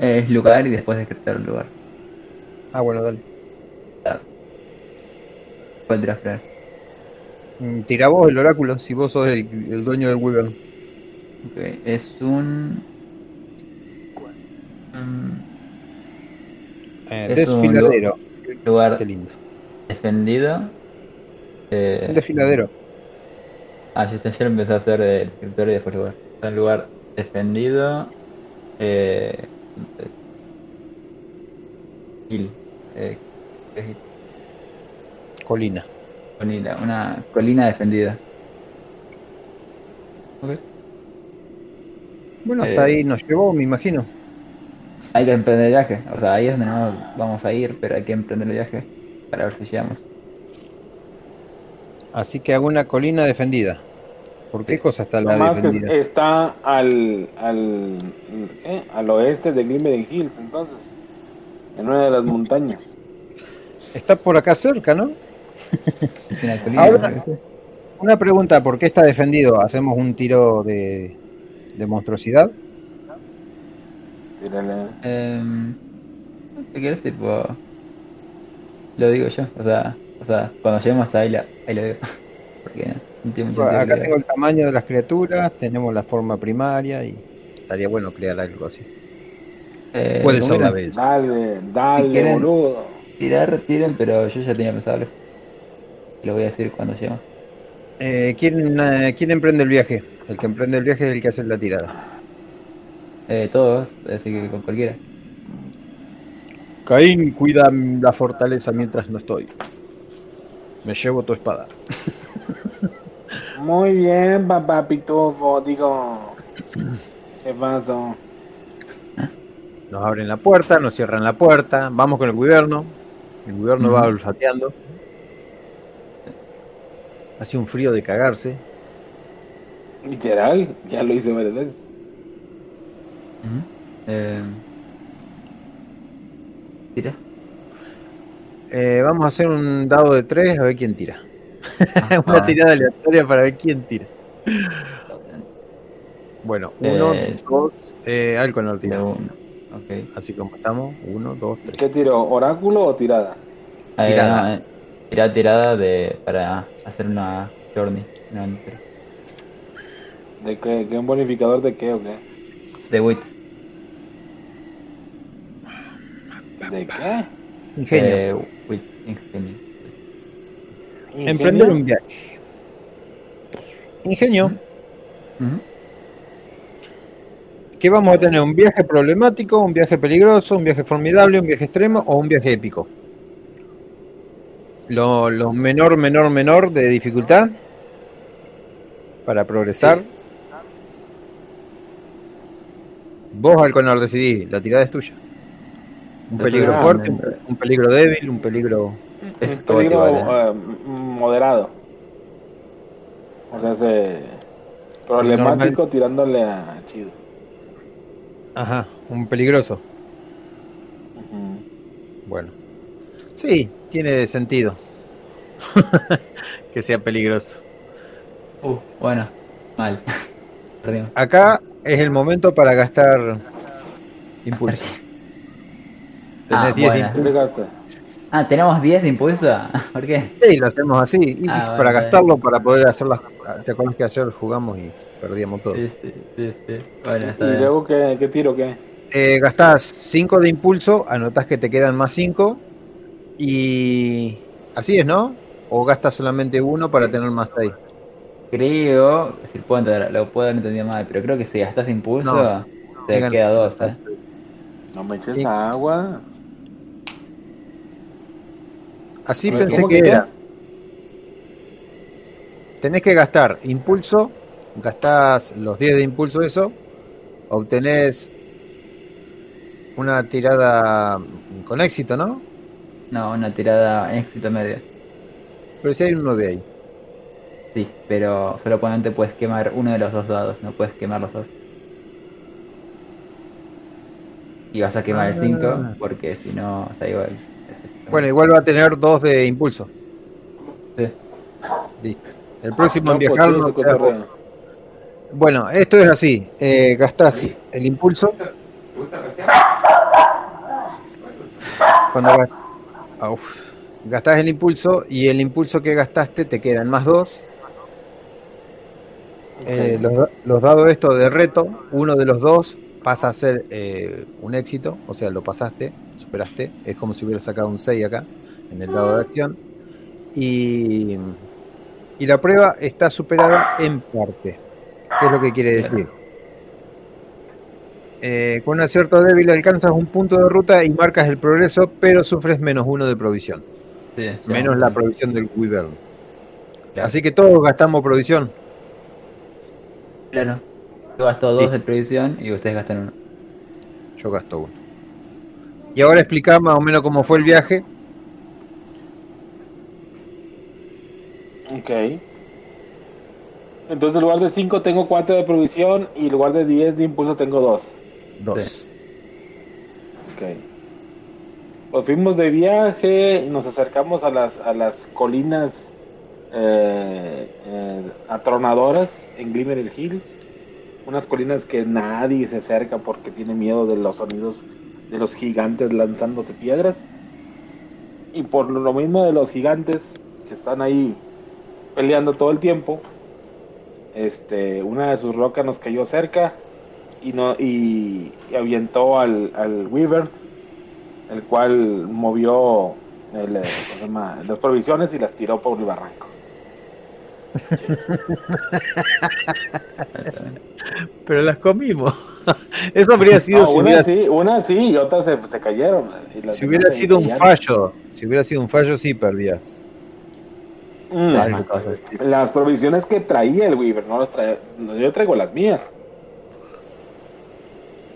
[0.00, 1.66] Es lugar y después descriptar el lugar.
[2.72, 3.20] Ah, bueno, dale.
[5.86, 6.40] ¿Cuál tiras para
[7.58, 9.38] Mm, Tira vos el oráculo, si vos sos el,
[9.72, 10.48] el dueño del Wyvern.
[10.48, 12.82] Ok, es un.
[17.10, 18.14] Eh, Es un desfiladero.
[18.64, 19.30] lugar Qué lindo.
[19.88, 20.68] defendido.
[21.70, 22.70] Eh, Un desfiladero.
[23.98, 26.14] Ah, ayer empecé a hacer el escritorio y después lugar.
[26.34, 28.06] Está en lugar defendido.
[28.78, 29.48] Eh.
[32.28, 32.50] Hill.
[32.94, 33.16] Eh.
[35.46, 35.82] Colina.
[36.38, 38.18] Colina, una colina defendida.
[40.42, 40.60] Ok.
[42.44, 42.96] Bueno, hasta Eh.
[42.96, 44.04] ahí nos llevó, me imagino.
[45.14, 46.02] Hay que emprender el viaje.
[46.14, 48.84] O sea, ahí es donde no vamos a ir, pero hay que emprender el viaje
[49.30, 50.05] para ver si llegamos.
[52.16, 53.78] Así que hago una colina defendida.
[54.50, 55.92] ¿Por qué cosa está la Nomás que defendida?
[55.92, 57.98] está al, al,
[58.62, 58.84] ¿qué?
[58.94, 60.78] al oeste de Glimmering Hills, entonces.
[61.76, 62.96] En una de las montañas.
[63.92, 65.10] Está por acá cerca, ¿no?
[68.00, 69.60] Una pregunta, ¿por qué está defendido?
[69.60, 71.14] ¿Hacemos un tiro de,
[71.76, 72.50] de monstruosidad?
[74.42, 74.86] Tírale.
[75.02, 75.74] Em,
[76.72, 77.02] ¿Qué quieres?
[77.02, 77.44] Tipo.
[78.96, 79.46] Lo digo yo.
[79.58, 81.96] O sea, o sea cuando lleguemos ahí, la, ahí lo digo.
[82.64, 82.86] Porque
[83.24, 83.80] no tiene mucho sentido.
[83.80, 87.16] Acá tengo el tamaño de las criaturas, tenemos la forma primaria y
[87.58, 88.80] estaría bueno crear algo así.
[89.94, 90.94] Eh, Puede ser la vez.
[90.96, 92.96] Dale, dale, Si quieren- boludo.
[93.18, 95.06] Tirar, tiren, pero yo ya tenía pensado.
[96.22, 97.20] Lo voy a decir cuando lleguemos.
[97.98, 100.02] Eh, ¿quién, eh, ¿Quién emprende el viaje?
[100.28, 101.94] El que emprende el viaje es el que hace la tirada.
[103.28, 104.96] Eh, todos, así que con cualquiera.
[106.84, 109.46] Caín cuida la fortaleza mientras no estoy.
[110.86, 111.66] Me llevo tu espada.
[113.58, 116.36] Muy bien, papá pitufo, digo.
[117.42, 118.14] ¿Qué pasó?
[119.90, 122.84] Nos abren la puerta, nos cierran la puerta, vamos con el gobierno.
[123.46, 124.72] El gobierno va olfateando.
[127.40, 128.56] Hace un frío de cagarse.
[130.04, 131.76] Literal, ya lo hice varias veces.
[134.06, 134.42] Eh,
[136.94, 137.14] tira.
[138.70, 141.16] Eh, vamos a hacer un dado de tres a ver quién tira.
[142.26, 142.44] Una Ah.
[142.44, 144.06] tirada aleatoria para ver quién tira.
[146.42, 147.72] Bueno, uno, Eh, dos,
[148.04, 149.08] eh, Alconor Tira tira.
[149.08, 149.28] uno.
[149.74, 150.08] Ok.
[150.14, 151.76] Así como estamos, uno, dos, tres.
[151.76, 152.22] ¿Qué tiro?
[152.28, 153.36] ¿Oráculo o tirada?
[153.96, 154.42] Ah, Tirada.
[154.44, 154.62] no, eh,
[155.10, 158.04] tira tirada de, para hacer una journey.
[158.30, 158.46] una.
[160.44, 160.86] ¿De qué?
[160.88, 162.16] ¿Qué un bonificador de qué o qué?
[162.90, 163.34] De Wits.
[166.70, 167.26] ¿De qué?
[167.76, 168.55] Ingenio.
[169.06, 169.54] Ingenio.
[171.14, 172.38] Emprender un viaje.
[174.04, 174.52] Ingenio.
[177.78, 178.40] ¿Qué vamos a tener?
[178.40, 182.52] ¿Un viaje problemático, un viaje peligroso, un viaje formidable, un viaje extremo o un viaje
[182.52, 182.88] épico?
[184.88, 187.48] Lo, lo menor, menor, menor de dificultad
[189.24, 190.02] para progresar.
[193.32, 195.12] Vos, Alconor, decidí, la tirada es tuya.
[196.30, 197.10] Un peligro fuerte,
[197.46, 198.94] un, peligro débil, un peligro...
[199.40, 201.70] Es un todo peligro eh, moderado.
[203.52, 204.22] O sea, ese
[205.06, 207.10] problemático tirándole a chido.
[208.54, 209.80] Ajá, un peligroso.
[212.26, 212.50] Bueno.
[213.34, 214.74] Sí, tiene sentido.
[216.74, 217.60] que sea peligroso.
[218.62, 219.28] Uh, bueno,
[219.76, 220.02] mal.
[220.82, 221.10] Perdimos.
[221.14, 223.38] Acá es el momento para gastar
[224.44, 224.84] impulso.
[226.48, 227.10] Tenés Ah, 10 de bueno.
[227.12, 227.68] ¿Qué impulso.
[228.30, 229.46] Ah, ¿tenemos 10 de impulso?
[229.92, 230.30] ¿Por qué?
[230.38, 231.18] Sí, lo hacemos así.
[231.22, 233.20] Y Ah, bueno, para está gastarlo, para poder hacer las.
[233.64, 235.74] ¿Te acuerdas que ayer jugamos y perdíamos todo?
[235.74, 236.78] Sí, sí, sí, sí.
[237.02, 237.56] Bueno, ¿Y está bien.
[237.56, 238.78] luego qué, qué tiro qué?
[239.12, 242.62] Eh, gastás 5 de impulso, anotás que te quedan más 5.
[243.36, 244.38] Y.
[244.74, 245.40] Así es, ¿no?
[245.68, 247.72] O gastas solamente uno para tener más 6.
[248.50, 252.38] Creo, si puedo entender, lo puedo haber entendido mal, pero creo que si gastas impulso,
[252.38, 252.64] No,
[253.06, 253.96] te queda 2, ¿eh?
[254.94, 255.44] No me eches Sí.
[255.44, 256.22] agua.
[259.26, 260.28] Así ver, pensé ¿cómo que que era.
[262.80, 264.30] Tenés que gastar impulso,
[264.76, 266.70] gastás los 10 de impulso eso,
[267.48, 268.30] obtenés
[269.96, 271.18] una tirada
[271.64, 272.40] con éxito, ¿no?
[273.10, 274.76] No, una tirada en éxito medio.
[275.82, 276.62] Pero si hay un 9 ahí.
[277.72, 281.46] Sí, pero solamente puedes quemar uno de los dos dados, no puedes quemar los dos.
[284.72, 285.94] Y vas a quemar el 5 Ah.
[285.98, 287.30] porque si no, o sea, igual.
[288.10, 289.88] Bueno, igual va a tener 2 de impulso.
[290.96, 291.08] Sí.
[292.02, 292.30] Listo.
[292.62, 293.96] El próximo en No, viajar no sea.
[295.32, 296.48] Bueno, esto es así.
[296.58, 298.34] Eh, gastás el impulso.
[302.12, 302.30] Cuando
[303.18, 303.72] Ah, uf.
[304.04, 307.44] gastás el impulso y el impulso que gastaste te quedan más 2.
[309.66, 314.26] Eh, los, los dados estos de reto, uno de los dos pasa a ser eh,
[314.42, 315.92] un éxito, o sea, lo pasaste,
[316.36, 318.24] superaste, es como si hubieras sacado un 6 acá
[318.70, 319.56] en el dado de acción.
[320.34, 321.16] Y,
[322.18, 324.58] y la prueba está superada en parte.
[325.20, 326.06] ¿Qué es lo que quiere decir?
[328.20, 332.24] Eh, con un acierto débil alcanzas un punto de ruta y marcas el progreso, pero
[332.24, 333.62] sufres menos uno de provisión,
[334.16, 335.90] Sí, menos la provisión del Wyvern.
[336.94, 337.06] Claro.
[337.06, 338.50] Así que todos gastamos provisión.
[340.32, 340.58] Claro.
[341.18, 341.70] Yo gasto 2 Sí.
[341.70, 343.12] de previsión y ustedes gastan uno.
[344.16, 344.85] Yo gasto uno.
[345.96, 347.82] Y ahora explica más o menos cómo fue el viaje.
[351.72, 352.20] Ok.
[353.88, 357.04] Entonces, en lugar de 5 tengo 4 de provisión y en lugar de 10 de
[357.04, 357.92] impulso tengo 2.
[358.40, 358.86] Dos.
[360.34, 360.42] Ok.
[361.92, 365.94] Pues fuimos de viaje y nos acercamos a las, a las colinas
[366.52, 370.36] eh, eh, atronadoras en Glimmer Hills.
[371.06, 374.66] Unas colinas que nadie se acerca porque tiene miedo de los sonidos
[375.10, 377.04] de los gigantes lanzándose piedras.
[378.32, 380.14] Y por lo mismo de los gigantes
[380.46, 381.14] que están ahí
[381.94, 383.00] peleando todo el tiempo,
[384.14, 386.54] este, una de sus rocas nos cayó cerca
[387.22, 390.28] y, no, y, avientó al, al Weaver,
[391.30, 392.94] el cual movió
[393.34, 393.62] el, eh,
[394.46, 396.26] las provisiones y las tiró por el barranco.
[401.26, 402.14] Pero las comimos.
[402.94, 406.10] Eso habría sido No, si una hubiera, sí, una sí y otras se, se cayeron.
[406.34, 407.92] y las si hubiera sido un fallo.
[408.08, 409.80] Si hubiera sido un fallo, sí perdías.
[411.10, 411.36] Mm,
[412.20, 414.58] Las provisiones que traía el Weaver, no las traía.
[414.78, 415.92] no, Yo traigo las mías.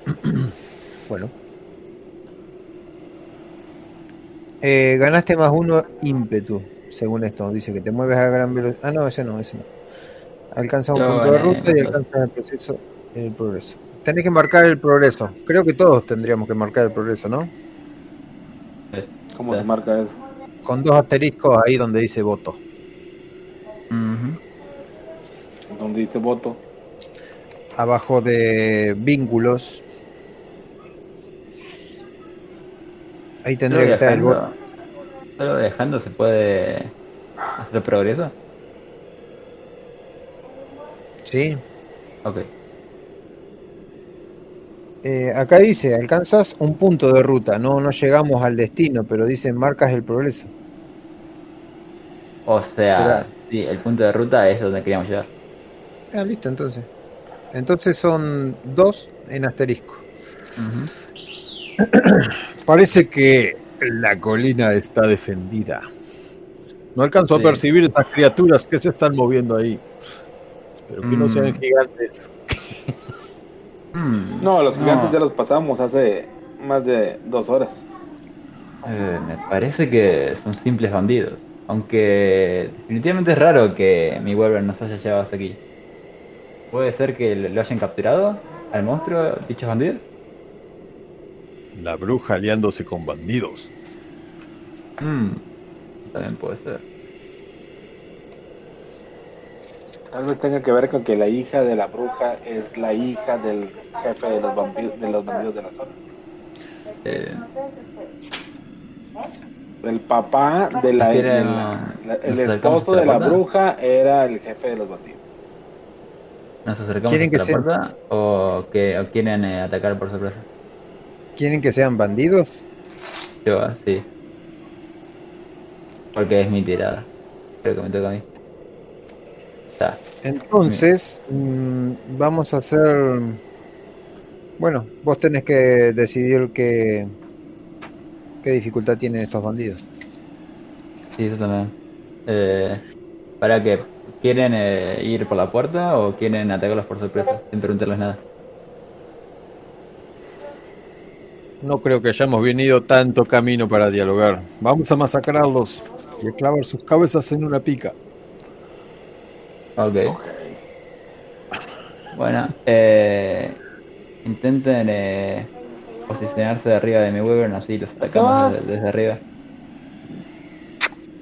[1.08, 1.28] Bueno.
[4.62, 7.50] Eh, ganaste más uno ímpetu, según esto.
[7.50, 8.80] Dice que te mueves a gran velocidad.
[8.82, 9.62] Ah, no, ese no, ese no.
[10.54, 12.78] Alcanza un punto de ruta y alcanza el proceso,
[13.14, 13.78] el progreso.
[14.04, 15.30] Tenés que marcar el progreso.
[15.46, 17.48] Creo que todos tendríamos que marcar el progreso, ¿no?
[19.36, 20.12] ¿Cómo se marca eso?
[20.62, 22.56] Con dos asteriscos ahí donde dice voto.
[25.78, 26.56] Donde dice voto.
[27.76, 29.82] Abajo de vínculos.
[33.44, 34.59] Ahí tendría que estar el voto.
[35.40, 36.92] Solo viajando se puede
[37.58, 38.30] hacer progreso.
[41.22, 41.56] Sí.
[42.24, 42.36] Ok.
[45.02, 49.50] Eh, acá dice, alcanzas un punto de ruta, no, no llegamos al destino, pero dice
[49.54, 50.44] marcas el progreso.
[52.44, 55.24] O sea, sí, el punto de ruta es donde queríamos llegar.
[56.12, 56.84] Ah, listo, entonces.
[57.54, 59.96] Entonces son dos en asterisco.
[62.66, 65.80] Parece que la colina está defendida.
[66.96, 67.40] No alcanzo Sí.
[67.40, 69.78] a percibir esas criaturas que se están moviendo ahí.
[70.74, 71.28] Espero que no Mm.
[71.28, 72.30] sean gigantes.
[73.92, 75.12] Mm, No, los gigantes no.
[75.12, 76.26] ya los pasamos hace
[76.64, 77.82] más de dos horas.
[78.88, 81.34] Eh, me parece que son simples bandidos.
[81.66, 85.54] Aunque definitivamente es raro que mi Weaver nos haya llevado hasta aquí.
[86.72, 88.38] ¿Puede ser que lo hayan capturado
[88.72, 89.96] al monstruo, dichos bandidos?
[91.82, 93.70] La bruja aliándose con bandidos.
[95.00, 95.30] Mm,
[96.12, 96.80] también puede ser.
[100.12, 103.38] Tal vez tenga que ver con que la hija de la bruja es la hija
[103.38, 103.70] del
[104.02, 105.90] jefe de los vampiros, de los bandidos de la zona.
[107.04, 107.32] Eh,
[109.84, 113.76] El papá de la, ¿Quieren, de la- la- el esposo a la de la bruja
[113.80, 115.20] era el jefe de los bandidos.
[116.66, 120.36] ¿Nos acercamos ¿Quieren hasta la puerta o, que, o quieren eh, atacar por sorpresa?
[121.40, 122.62] ¿Quieren que sean bandidos?
[123.46, 124.02] Yo, ah, sí.
[126.12, 127.02] Porque es mi tirada.
[127.62, 128.20] Creo que me toca a mí.
[129.72, 129.98] Está.
[130.22, 133.20] Entonces, mm, vamos a hacer...
[134.58, 135.54] Bueno, vos tenés que
[135.94, 137.08] decidir qué,
[138.44, 139.82] qué dificultad tienen estos bandidos.
[141.16, 141.70] Sí, eso también.
[142.26, 142.78] Eh,
[143.38, 143.80] ¿Para qué?
[144.20, 147.40] ¿Quieren eh, ir por la puerta o quieren atacarlos por sorpresa?
[147.50, 148.18] Sin preguntarles nada.
[151.62, 154.40] No creo que hayamos venido tanto camino para dialogar.
[154.60, 155.82] Vamos a masacrarlos
[156.22, 157.92] y a clavar sus cabezas en una pica.
[159.76, 159.96] Ok.
[162.16, 163.50] Bueno, eh,
[164.24, 165.46] intenten eh,
[166.08, 169.18] posicionarse arriba de mi Weaver, así los atacamos desde, desde arriba.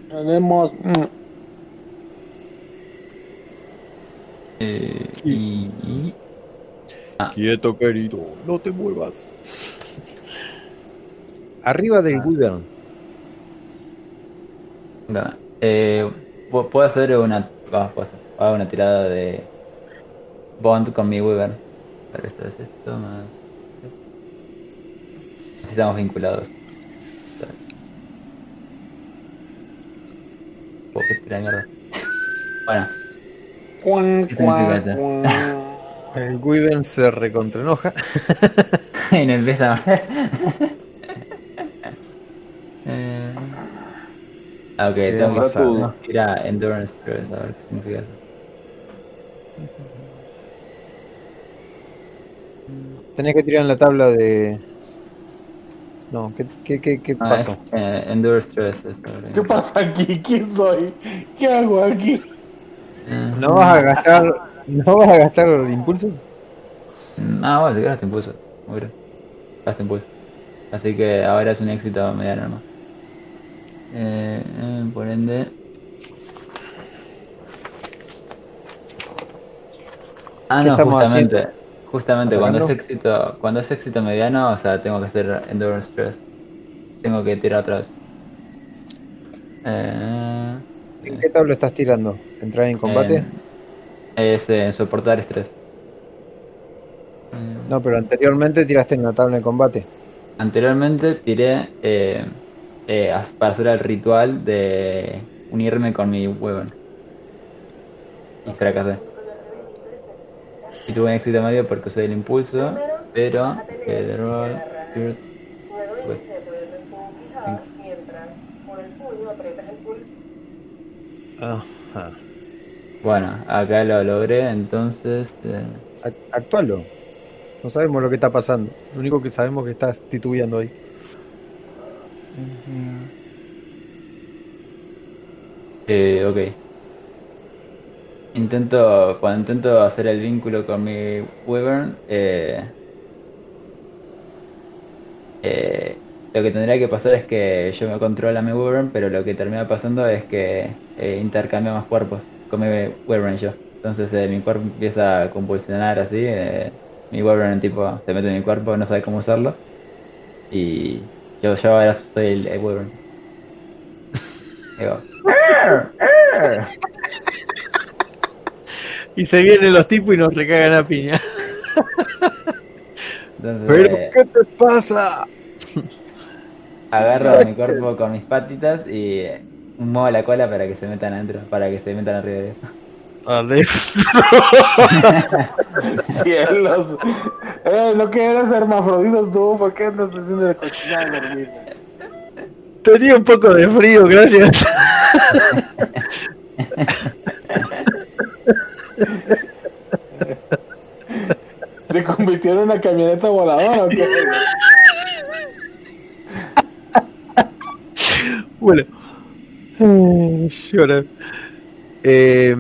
[0.09, 0.73] Tenemos.
[0.73, 1.05] mm,
[4.61, 5.33] Eh, y,
[5.85, 6.15] y-
[7.35, 9.33] Quieto, querido, no te muevas.
[11.69, 12.23] Arriba del Ah.
[12.25, 12.63] Wyvern.
[15.07, 16.09] Venga, eh,
[16.51, 19.43] pu- puedo hacer una, va, puedo hacer, hago una tirada de
[20.61, 21.51] Bond con mi Weaver.
[21.51, 23.25] A ver, esto es esto más.
[25.63, 26.49] Así estamos vinculados.
[30.95, 31.01] Oh.
[32.67, 32.87] Bueno.
[36.17, 37.93] El Wyvern se recontraenoja.
[39.13, 39.83] y no empieza a
[44.79, 48.01] ah, ok, tengo que, pasar, tengo que ir a Endurance Stress, a ver qué significa
[48.01, 48.13] eso.
[53.15, 54.59] Tenés que tirar en la tabla de.
[56.11, 57.53] No, ¿qué, qué, qué, qué Ah, pasó?
[57.73, 58.85] es, eh, Endure Stress.
[58.85, 58.97] es
[59.35, 60.23] ¿Qué pasa aquí?
[60.23, 60.95] ¿Quién soy?
[61.37, 62.21] ¿Qué hago aquí?
[63.07, 64.23] Eh, No vas a gastar
[64.67, 66.09] ¿No vas a gastar impulso?
[67.17, 68.41] Mm, Ah, bueno, si quieres te impulso.
[68.67, 68.95] Muy bien.
[69.67, 70.09] Gasta impulso.
[70.71, 72.68] Así que ahora es un éxito mediano nomás.
[73.95, 75.47] Eh, eh, por ende.
[80.49, 81.49] Ah, ¿Qué no, justamente.
[81.87, 86.19] Justamente cuando es éxito, cuando es éxito mediano, o sea, tengo que hacer endurance stress.
[87.01, 87.91] Tengo que tirar otra vez.
[89.65, 90.59] Eh,
[91.05, 92.19] ¿En qué tabla estás tirando?
[92.41, 93.25] ¿Entrar en combate?
[94.17, 95.55] es eh, soportar estrés.
[97.69, 99.87] No, pero anteriormente tiraste en la tabla de combate.
[100.39, 101.69] Anteriormente tiré
[102.89, 106.71] eh, para hacer el ritual de unirme con mi weapon.
[108.45, 109.05] Y fracasé.
[110.87, 113.67] Y tuve un éxito medio porque usé el impulso, pero...
[113.87, 114.09] eh.
[121.37, 122.19] Ajá.
[123.03, 125.39] Bueno, acá lo logré, entonces...
[125.45, 125.67] eh,
[126.03, 126.91] Ac- Actualo.
[127.63, 128.77] No sabemos lo que está pasando.
[128.93, 130.75] Lo único que sabemos es que estás titubeando ahí.
[135.87, 136.39] Eh, ok.
[138.35, 142.73] Intento, cuando intento hacer el vínculo con mi Wyvern, eh,
[145.43, 149.09] eh, lo que tendría que pasar es que yo me controlo a mi Wyvern, pero
[149.11, 152.67] lo que termina pasando es que eh, intercambiamos cuerpos con mi
[153.07, 153.55] Wyvern yo.
[153.77, 156.17] Entonces eh, mi cuerpo empieza a convulsionar así,
[157.11, 159.63] mi Wyvern tipo se mete en mi cuerpo, no sabe cómo usarlo,
[160.51, 161.13] y
[161.43, 162.91] yo, yo ahora soy el, el Wyvern.
[164.79, 165.01] Digo,
[169.17, 171.21] Y se vienen los tipos y nos recagan a piña.
[173.39, 175.27] Entonces, ¿Pero eh, qué te pasa?
[176.91, 179.25] agarro mi cuerpo con mis patitas y
[179.77, 182.61] muevo la cola para que se metan adentro, para que se metan arriba de eso.
[186.23, 186.97] Cielos.
[187.65, 191.51] Eh, lo que eres hermafroditos tú, ¿por qué andas haciendo de cochinada a dormir?
[192.83, 194.65] Tenía un poco de frío, gracias.
[201.91, 204.07] ¿Se convirtió en una camioneta voladora o qué?
[208.61, 208.85] Bueno.
[209.79, 211.05] Llora.
[212.03, 212.55] Eh,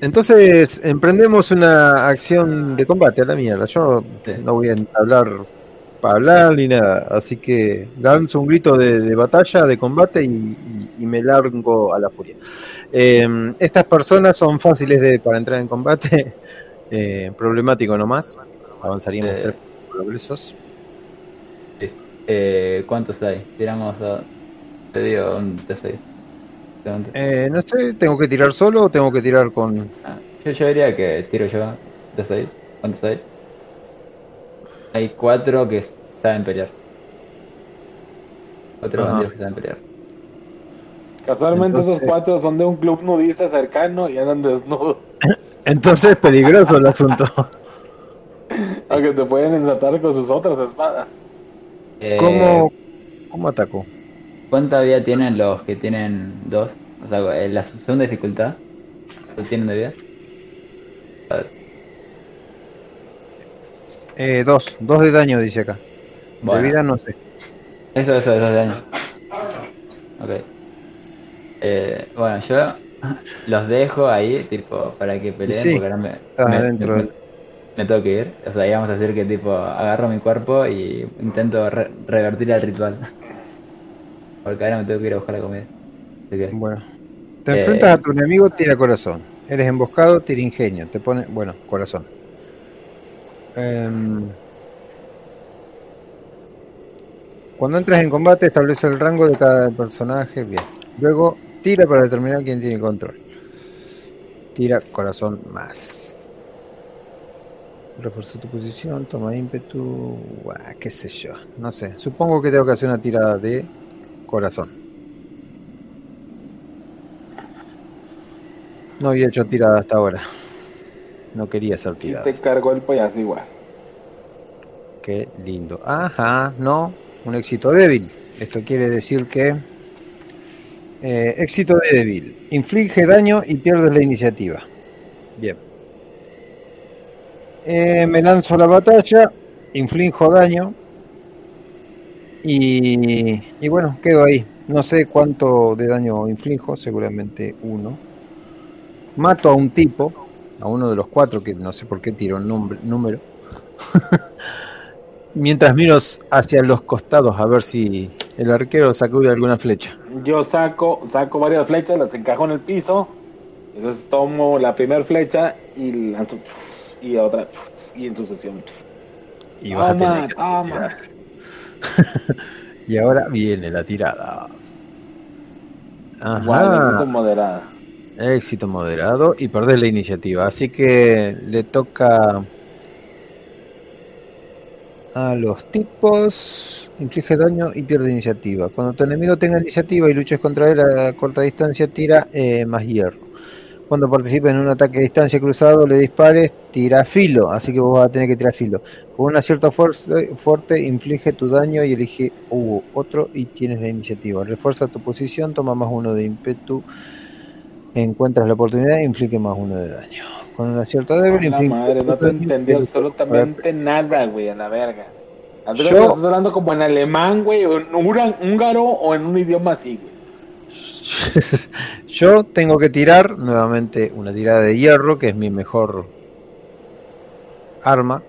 [0.00, 3.64] entonces, emprendemos una acción de combate a la mierda.
[3.66, 4.04] Yo
[4.44, 5.26] no voy a hablar
[6.00, 7.06] para hablar ni nada.
[7.10, 11.94] Así que lanzo un grito de, de batalla, de combate y, y- y me largo
[11.94, 12.36] a la furia.
[12.92, 13.26] Eh,
[13.58, 16.34] estas personas son fáciles de, para entrar en combate.
[16.88, 18.38] Eh, problemático nomás.
[18.80, 19.54] Avanzaríamos tres
[19.90, 20.54] progresos.
[22.28, 23.44] Eh, ¿Cuántos hay?
[23.58, 24.20] Tiramos a.
[24.92, 25.94] Te digo un T6.
[27.14, 29.88] Eh, no sé, ¿tengo que tirar solo o tengo que tirar con.?
[30.04, 31.72] Ah, yo, yo diría que tiro yo
[32.16, 32.46] T6.
[32.80, 33.20] ¿Cuántos hay?
[34.92, 35.82] Hay cuatro que
[36.22, 36.68] saben pelear.
[38.80, 39.10] Cuatro Ajá.
[39.12, 39.78] bandidos que saben pelear.
[41.26, 44.98] Casualmente esos cuatro son de un club nudista cercano y andan desnudos.
[45.64, 47.24] Entonces es peligroso el asunto.
[48.88, 51.08] Aunque te pueden ensatar con sus otras espadas.
[52.00, 52.72] Eh, ¿Cómo,
[53.28, 53.84] ¿Cómo ataco?
[54.48, 56.78] ¿Cuánta vida tienen los que tienen dos?
[57.00, 58.58] O sea, eh, la segunda dificultad.
[59.36, 59.94] ¿Lo tienen de vida?
[61.30, 61.52] A ver,
[64.16, 65.80] Eh, dos, dos de daño dice acá.
[66.40, 66.52] Bueno.
[66.52, 67.12] De vida no sé.
[67.94, 68.84] Eso, eso, eso es daño.
[70.18, 70.46] Ok.
[71.60, 72.56] Eh, bueno, yo
[73.46, 77.02] los dejo ahí, tipo, para que peleen, Sí, porque ahora me, estás me, adentro.
[77.04, 77.08] me-
[77.76, 78.38] me tengo que ir.
[78.46, 82.50] O sea, ahí vamos a decir que, tipo, agarro mi cuerpo y intento re- revertir
[82.52, 83.00] el ritual.
[84.46, 85.64] Porque ahora me tengo que ir a buscar la comida.
[86.30, 86.80] Que, Bueno.
[87.44, 87.58] Te Eh.
[87.58, 89.20] enfrentas a tu enemigo, tira corazón.
[89.48, 90.86] Eres emboscado, tira ingenio.
[90.86, 91.26] Te pone.
[91.28, 92.06] Bueno, corazón.
[93.56, 94.28] Em,
[97.58, 100.44] Cuando entras en combate, establece el rango de cada personaje.
[100.44, 100.62] Bien.
[101.00, 103.18] Luego, tira para determinar quién tiene control.
[104.54, 106.14] Tira corazón más.
[108.00, 110.18] Refuerza tu posición, toma ímpetu.
[110.44, 111.32] Buah, qué sé yo.
[111.58, 111.94] No sé.
[111.96, 113.64] Supongo que tengo que hacer una tirada de
[114.26, 114.70] corazón.
[119.02, 120.20] No había hecho tirada hasta ahora.
[121.34, 122.24] No quería hacer Y tirada.
[122.24, 123.42] te cargó el payaso igual.
[125.02, 125.80] Qué lindo.
[125.84, 126.92] Ajá, no.
[127.24, 128.08] Un éxito débil.
[128.40, 129.54] Esto quiere decir que.
[131.02, 132.46] eh, éxito débil.
[132.50, 134.62] Inflige daño y pierdes la iniciativa.
[135.38, 135.56] Bien.
[137.66, 139.30] Eh, me lanzo a la batalla.
[139.74, 140.72] Inflijo daño.
[142.48, 144.46] Y, y bueno, quedo ahí.
[144.68, 146.76] No sé cuánto de daño inflijo.
[146.76, 147.98] Seguramente uno.
[149.16, 150.12] Mato a un tipo.
[150.60, 153.18] a uno de los cuatro, que no sé por qué tiró un nombre- número.
[155.34, 155.98] Mientras miro
[156.30, 159.98] hacia los costados a ver si el arquero sacude alguna flecha.
[160.24, 163.08] Yo saco, saco varias flechas, las encajo en el piso.
[163.74, 166.38] Entonces tomo la primera flecha y lanzo
[167.02, 167.46] y otra
[167.94, 168.62] y en sucesión.
[169.60, 170.96] Y vas a Toma, tener que toma.
[172.88, 174.48] y ahora viene la tirada.
[176.20, 176.88] Ajá.
[176.88, 177.62] éxito moderada.
[178.18, 180.46] Éxito moderado y perdés la iniciativa.
[180.46, 182.44] Así que le toca
[185.14, 186.90] a los tipos.
[186.98, 188.68] Inflige daño y pierde iniciativa.
[188.68, 192.86] Cuando tu enemigo tenga iniciativa y luches contra él a corta distancia, tira eh, más
[192.86, 193.25] hierro.
[193.88, 197.50] Cuando participe en un ataque a distancia cruzado, le dispares, tira filo.
[197.50, 198.82] Así que vos vas a tener que tirar filo.
[199.16, 203.88] Con un acierto fuerte, fuerte inflige tu daño y elige uh, otro y tienes la
[203.88, 204.42] iniciativa.
[204.42, 206.82] Refuerza tu posición, toma más uno de ímpetu
[208.02, 210.24] encuentras la oportunidad, inflige más uno de daño.
[210.56, 214.68] Con un acierto débil, La inflige madre, no te entendí absolutamente nada, güey, a la
[214.68, 215.06] verga.
[215.74, 220.15] Yo- estás hablando como en alemán, güey, en húngaro o en un idioma así, güey.
[222.08, 226.06] Yo tengo que tirar nuevamente una tirada de hierro, que es mi mejor
[227.82, 228.22] arma,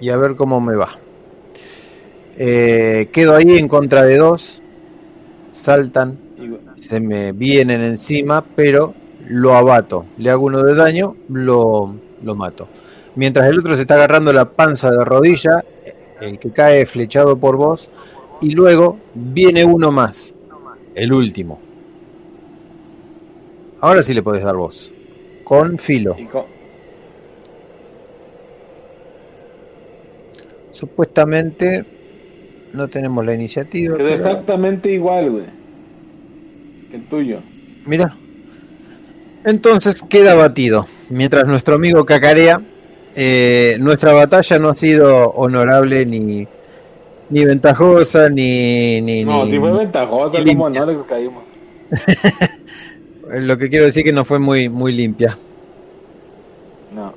[0.00, 0.90] y a ver cómo me va.
[2.36, 4.62] Eh, quedo ahí en contra de dos,
[5.50, 6.18] saltan,
[6.76, 8.94] se me vienen encima, pero
[9.26, 10.06] lo abato.
[10.18, 12.68] Le hago uno de daño, lo, lo mato.
[13.16, 15.64] Mientras el otro se está agarrando la panza de rodilla,
[16.20, 17.90] el que cae flechado por vos,
[18.40, 20.34] y luego viene uno más,
[20.98, 21.60] el último.
[23.80, 24.92] Ahora sí le podés dar vos.
[25.44, 26.16] Con filo.
[30.72, 31.84] Supuestamente
[32.72, 33.96] no tenemos la iniciativa.
[33.96, 35.44] quedó pero- exactamente igual, güey.
[36.90, 37.40] Que el tuyo.
[37.86, 38.14] Mira.
[39.44, 40.86] Entonces queda batido.
[41.10, 42.60] Mientras nuestro amigo cacarea,
[43.14, 46.46] eh, nuestra batalla no ha sido honorable ni,
[47.30, 51.44] ni ventajosa, ni, ni, No, ni- si fue ventajosa, como no les caímos.
[53.30, 55.36] Lo que quiero decir que no fue muy, muy limpia.
[56.94, 57.12] No.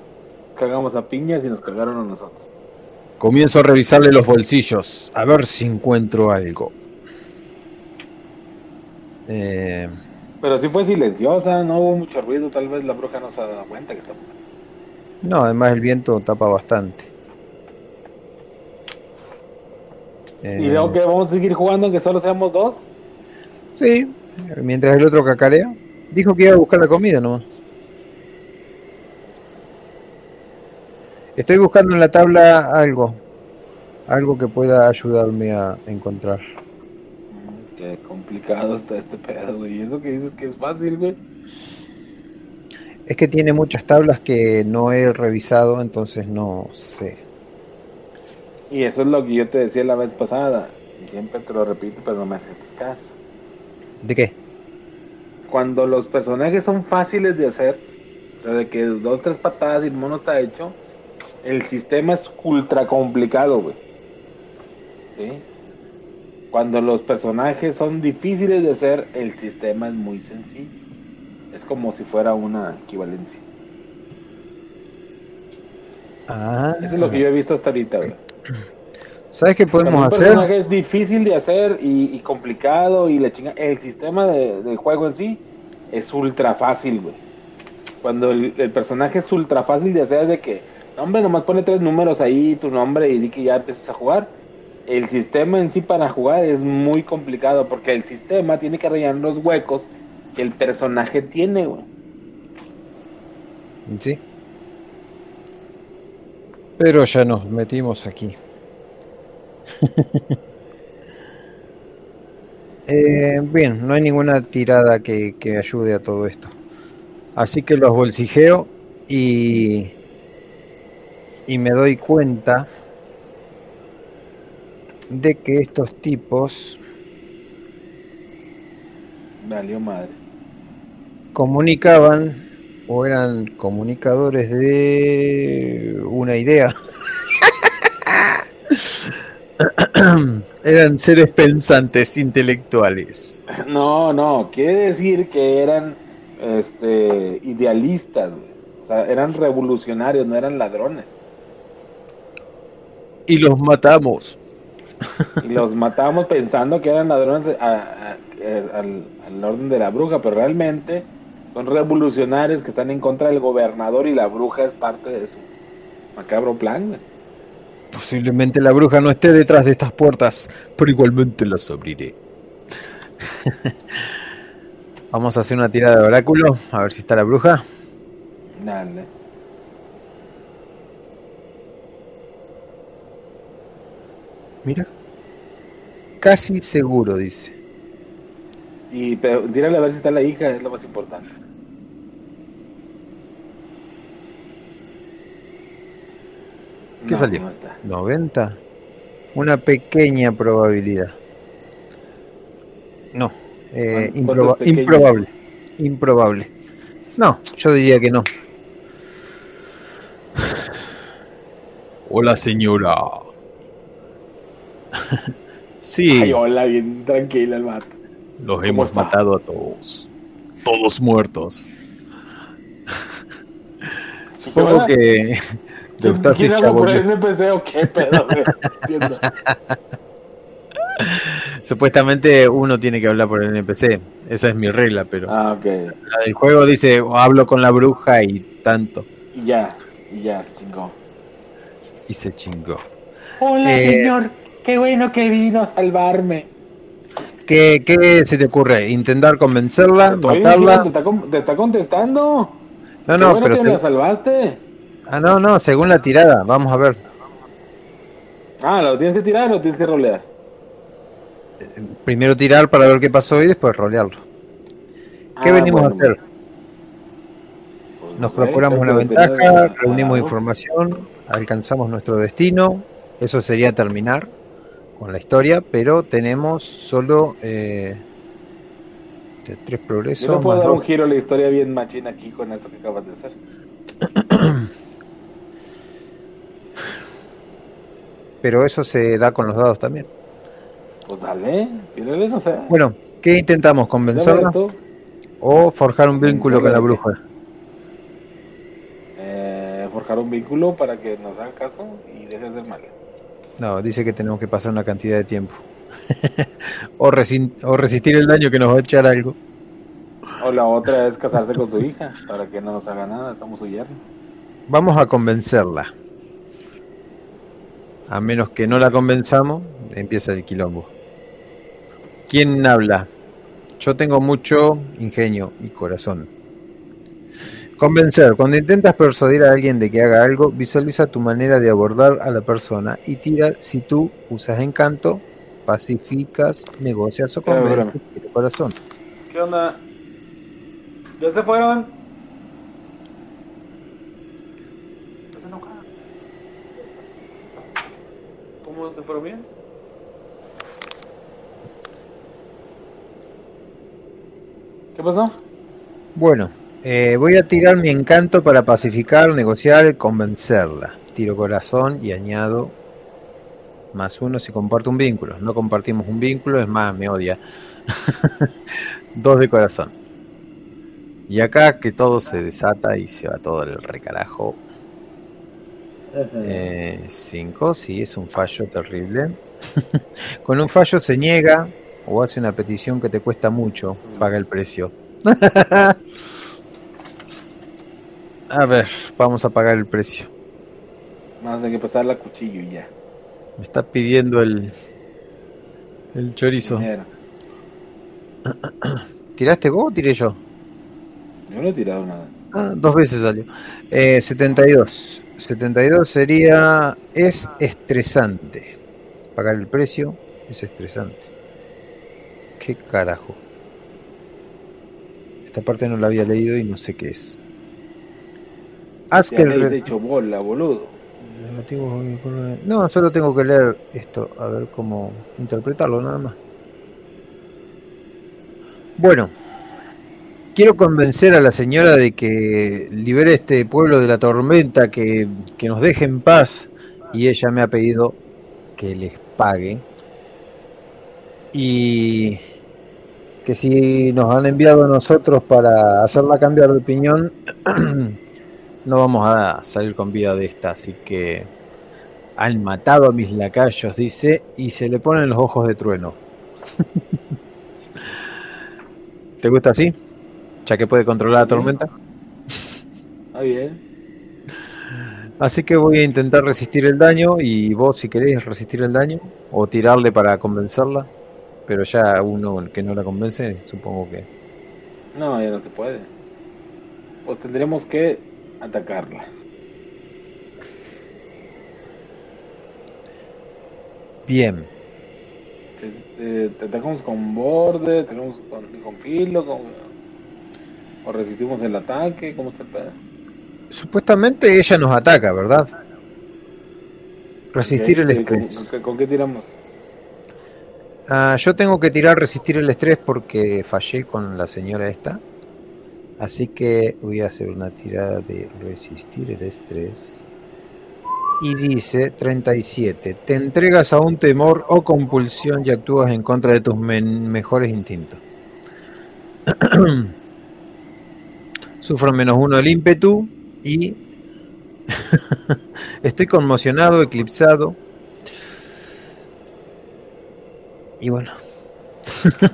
[0.55, 2.49] Cagamos a piñas y nos cagaron a nosotros.
[3.18, 6.72] Comienzo a revisarle los bolsillos, a ver si encuentro algo.
[9.28, 9.88] Eh,
[10.41, 13.45] Pero sí fue silenciosa, no hubo mucho ruido, tal vez la bruja no se ha
[13.47, 14.39] dado cuenta que estamos aquí.
[15.22, 17.11] no, además el viento tapa bastante.
[20.44, 22.76] Eh, ¿Y luego que vamos a seguir jugando aunque solo seamos dos?
[23.74, 24.12] Sí,
[24.62, 25.74] mientras el otro cacarea.
[26.12, 27.44] Dijo que iba a buscar la comida nomás.
[31.36, 33.16] Estoy buscando en la tabla algo.
[34.08, 36.39] Algo que pueda ayudarme a encontrar.
[37.78, 39.78] Qué complicado está este pedo, güey.
[39.78, 41.16] ¿Y eso que dices que es fácil, güey?
[43.06, 47.31] Es que tiene muchas tablas que no he revisado, entonces no sé.
[48.72, 50.84] Y eso es lo que yo te decía la vez pasada.
[50.97, 53.15] Y siempre te lo repito, pero no me haces caso.
[54.01, 54.38] ¿De qué?
[55.45, 57.84] Cuando los personajes son fáciles de hacer,
[58.38, 60.78] o sea, de que dos, tres patadas y el mono está hecho,
[61.43, 63.78] el sistema es ultra complicado, güey.
[65.09, 65.45] ¿Sí?
[66.49, 70.80] Cuando los personajes son difíciles de hacer, el sistema es muy sencillo.
[71.51, 73.43] Es como si fuera una equivalencia.
[76.28, 78.19] Ah, Eso es lo que yo he visto hasta ahorita, güey.
[79.30, 80.28] ¿Sabes qué podemos un hacer?
[80.28, 84.76] personaje es difícil de hacer y, y complicado y la chinga, el sistema de, de
[84.76, 85.39] juego en sí
[85.91, 87.16] es ultra fácil, güey.
[88.02, 90.62] Cuando el, el personaje es ultra fácil de hacer de que,
[90.97, 94.28] hombre, nomás pone tres números ahí, tu nombre y di que ya empiezas a jugar.
[94.88, 99.16] El sistema en sí para jugar es muy complicado porque el sistema tiene que rellenar
[99.16, 99.88] los huecos
[100.36, 101.82] que el personaje tiene, güey.
[103.99, 104.20] Sí.
[106.82, 108.30] Pero ya nos metimos aquí.
[112.88, 116.50] Eh, bien, no hay ninguna tirada que, que ayude a todo esto.
[117.36, 118.68] Así que los bolsijeo
[119.08, 119.94] y,
[121.46, 122.74] y me doy cuenta
[125.10, 126.80] de que estos tipos
[129.50, 130.20] Valió madre.
[131.34, 132.51] comunicaban
[132.94, 136.76] o eran comunicadores de una idea.
[140.64, 143.44] eran seres pensantes, intelectuales.
[143.68, 145.96] No, no, quiere decir que eran
[146.42, 148.34] este, idealistas.
[148.84, 151.16] O sea, eran revolucionarios, no eran ladrones.
[153.28, 154.38] Y los matamos.
[155.44, 159.89] Y los matamos pensando que eran ladrones a- a- a- al, al orden de la
[159.92, 161.04] bruja, pero realmente
[161.54, 165.38] Son revolucionarios que están en contra del gobernador y la bruja es parte de su
[166.16, 166.88] macabro plan.
[166.88, 166.99] güey.
[167.91, 172.16] Posiblemente la bruja no esté detrás de estas puertas, pero igualmente las abriré.
[175.12, 177.64] Vamos a hacer una tirada de oráculo, a ver si está la bruja.
[178.64, 179.04] Dale.
[184.64, 184.88] Mira.
[186.22, 187.60] Casi seguro, dice.
[188.91, 191.41] Y pero, tírale a ver si está la hija, es lo más importante.
[197.08, 197.41] ¿Qué No, salió?
[197.41, 197.78] No está.
[197.84, 198.58] 90.
[199.36, 201.10] Una pequeña probabilidad.
[203.14, 203.32] No.
[203.74, 205.28] eh, improbable.
[205.78, 206.47] Improbable.
[207.18, 208.24] No, yo diría que no.
[212.10, 212.95] Hola, señora.
[215.82, 217.88] sí, Ay, hola, bien tranquila el vato.
[218.39, 219.04] los ¿cómo hemos está?
[219.04, 220.10] matado a todos.
[220.64, 221.68] Todos muertos.
[224.42, 225.38] Supongo que
[226.00, 227.12] de usted ¿Quién se habla por chabolló.
[227.12, 228.28] el NPC o qué pedo?
[231.64, 234.00] Supuestamente uno tiene que hablar por el NPC.
[234.30, 235.66] Esa es mi regla, pero Ah, ok.
[235.66, 239.06] la del juego dice "Oh, hablo con la bruja y tanto.
[239.36, 239.70] Y ya,
[240.12, 240.92] y ya, se chingó.
[242.08, 242.78] Y se chingó.
[243.39, 244.30] Hola, Eh, señor.
[244.64, 246.46] Qué bueno que vino a salvarme.
[247.46, 248.89] ¿Qué, qué se te ocurre?
[248.89, 250.16] ¿Intentar convencerla?
[250.16, 250.84] ¿Matarla?
[250.84, 252.61] diciendo, te, está, te está contestando.
[253.06, 254.60] No, no, bueno pero que me la salvaste.
[255.06, 256.43] ah, no, no, según la tirada.
[256.43, 256.97] Vamos a ver.
[258.62, 260.22] Ah, ¿lo tienes que tirar o lo tienes que rolear?
[262.04, 264.18] Primero tirar para ver qué pasó y después rolearlo.
[265.41, 266.18] ¿Qué Ah, venimos bueno, a hacer?
[267.99, 272.86] pues no Nos sé, procuramos una ventaja, reunimos ah, información, alcanzamos nuestro destino.
[273.20, 274.28] Eso sería terminar
[274.93, 277.97] con la historia, pero tenemos solo eh,
[279.46, 280.28] de tres progresos.
[280.28, 282.78] Yo no puedo dar un giro a la historia bien machina aquí con esto que
[282.78, 283.32] acabas de hacer.
[288.42, 290.06] Pero eso se da con los dados también.
[291.08, 292.56] Pues dale, tírale, no sé.
[292.70, 293.88] Bueno, ¿qué intentamos?
[293.88, 294.52] ¿Convencerla
[295.39, 297.22] o forjar un vínculo con la bruja?
[299.18, 301.86] Eh, forjar un vínculo para que nos haga caso
[302.20, 302.86] y deje de ser mala.
[303.60, 305.54] No, dice que tenemos que pasar una cantidad de tiempo.
[306.98, 309.36] o, resistir el daño que nos va a echar algo.
[310.44, 313.60] O la otra es casarse con su hija para que no nos haga nada, estamos
[313.60, 313.96] su yerno.
[314.68, 315.94] Vamos a convencerla.
[318.10, 319.62] A menos que no la convenzamos,
[319.94, 320.88] empieza el quilombo.
[322.28, 323.08] ¿Quién habla?
[323.80, 326.28] Yo tengo mucho ingenio y corazón.
[327.82, 328.36] Convencer.
[328.36, 332.30] Cuando intentas persuadir a alguien de que haga algo, visualiza tu manera de abordar a
[332.30, 335.20] la persona y tira si tú usas encanto,
[335.66, 338.01] pacificas, negocias o convences
[338.34, 338.72] corazón.
[339.32, 339.78] ¿Qué onda?
[341.20, 341.86] ¿Ya se fueron?
[345.30, 345.82] ¿Estás enojada?
[348.66, 349.45] ¿Cómo se fueron bien?
[354.95, 355.32] ¿Qué pasó?
[356.16, 356.49] Bueno,
[356.84, 360.93] eh, voy a tirar mi encanto para pacificar, negociar y convencerla.
[361.14, 362.72] Tiro corazón y añado
[363.94, 365.38] más uno si comparto un vínculo.
[365.39, 367.38] No compartimos un vínculo, es más, me odia.
[369.16, 369.92] Dos de corazón.
[371.28, 374.56] Y acá que todo se desata y se va todo el recarajo.
[376.14, 379.32] Eh, cinco, sí, es un fallo terrible.
[380.44, 381.70] Con un fallo se niega
[382.06, 384.92] o hace una petición que te cuesta mucho, paga el precio.
[388.50, 388.88] A ver,
[389.18, 390.26] vamos a pagar el precio.
[391.42, 392.86] Vamos a tener que pasar la cuchillo y ya.
[393.62, 394.72] Me está pidiendo el
[396.16, 396.80] el chorizo.
[399.36, 400.36] ¿Tiraste vos o tiré yo?
[401.47, 402.28] Yo no he tirado nada.
[402.53, 403.45] Ah, dos veces salió.
[403.91, 405.24] Eh, 72.
[405.38, 406.97] 72 sería.
[407.14, 408.80] Es estresante.
[409.36, 410.18] Pagar el precio
[410.49, 411.22] es estresante.
[412.59, 413.36] ¿Qué carajo?
[415.43, 417.38] Esta parte no la había leído y no sé qué es.
[419.12, 420.91] Haz que el hecho bola, boludo.
[421.42, 422.04] Negativo,
[422.66, 426.36] No, solo tengo que leer esto, a ver cómo interpretarlo nada más.
[428.98, 429.30] Bueno,
[430.54, 435.28] quiero convencer a la señora de que libere este pueblo de la tormenta, que,
[435.58, 436.70] que nos deje en paz.
[437.14, 438.14] Y ella me ha pedido
[438.78, 439.80] que les pague.
[441.54, 442.39] Y
[443.44, 447.34] que si nos han enviado a nosotros para hacerla cambiar de opinión,
[448.86, 451.46] no vamos a salir con vida de esta, así que
[452.36, 456.14] han matado a mis lacayos, dice, y se le ponen los ojos de trueno.
[459.42, 459.94] ¿Te gusta así?
[460.66, 461.90] ya que puede controlar la tormenta.
[463.28, 463.92] Está bien.
[465.40, 469.20] Así que voy a intentar resistir el daño y vos si querés resistir el daño
[469.52, 471.08] o tirarle para convencerla,
[471.66, 474.24] pero ya uno que no la convence, supongo que...
[475.18, 476.00] No, ya no se puede.
[477.26, 478.20] Pues tendremos que
[478.62, 479.26] atacarla.
[484.26, 484.68] Bien,
[485.78, 489.74] Te, te- te atacamos con borde, atacamos con, con filo, con-
[491.03, 492.93] o resistimos el ataque, ¿cómo está el pedo?
[493.70, 495.68] supuestamente ella nos ataca, ¿verdad?
[497.53, 498.70] Resistir el ¿y con- estrés.
[498.70, 499.45] ¿Con, con qué tiramos?
[501.07, 505.22] Ah, yo tengo que tirar resistir el estrés porque fallé con la señora esta.
[506.22, 510.24] Así que voy a hacer una tirada de resistir el estrés.
[511.41, 513.15] Y dice 37.
[513.26, 518.19] Te entregas a un temor o compulsión y actúas en contra de tus mejores instintos.
[521.80, 523.28] Sufro menos uno el ímpetu
[523.63, 523.95] y
[526.03, 527.76] estoy conmocionado, eclipsado.
[530.99, 531.32] Y bueno,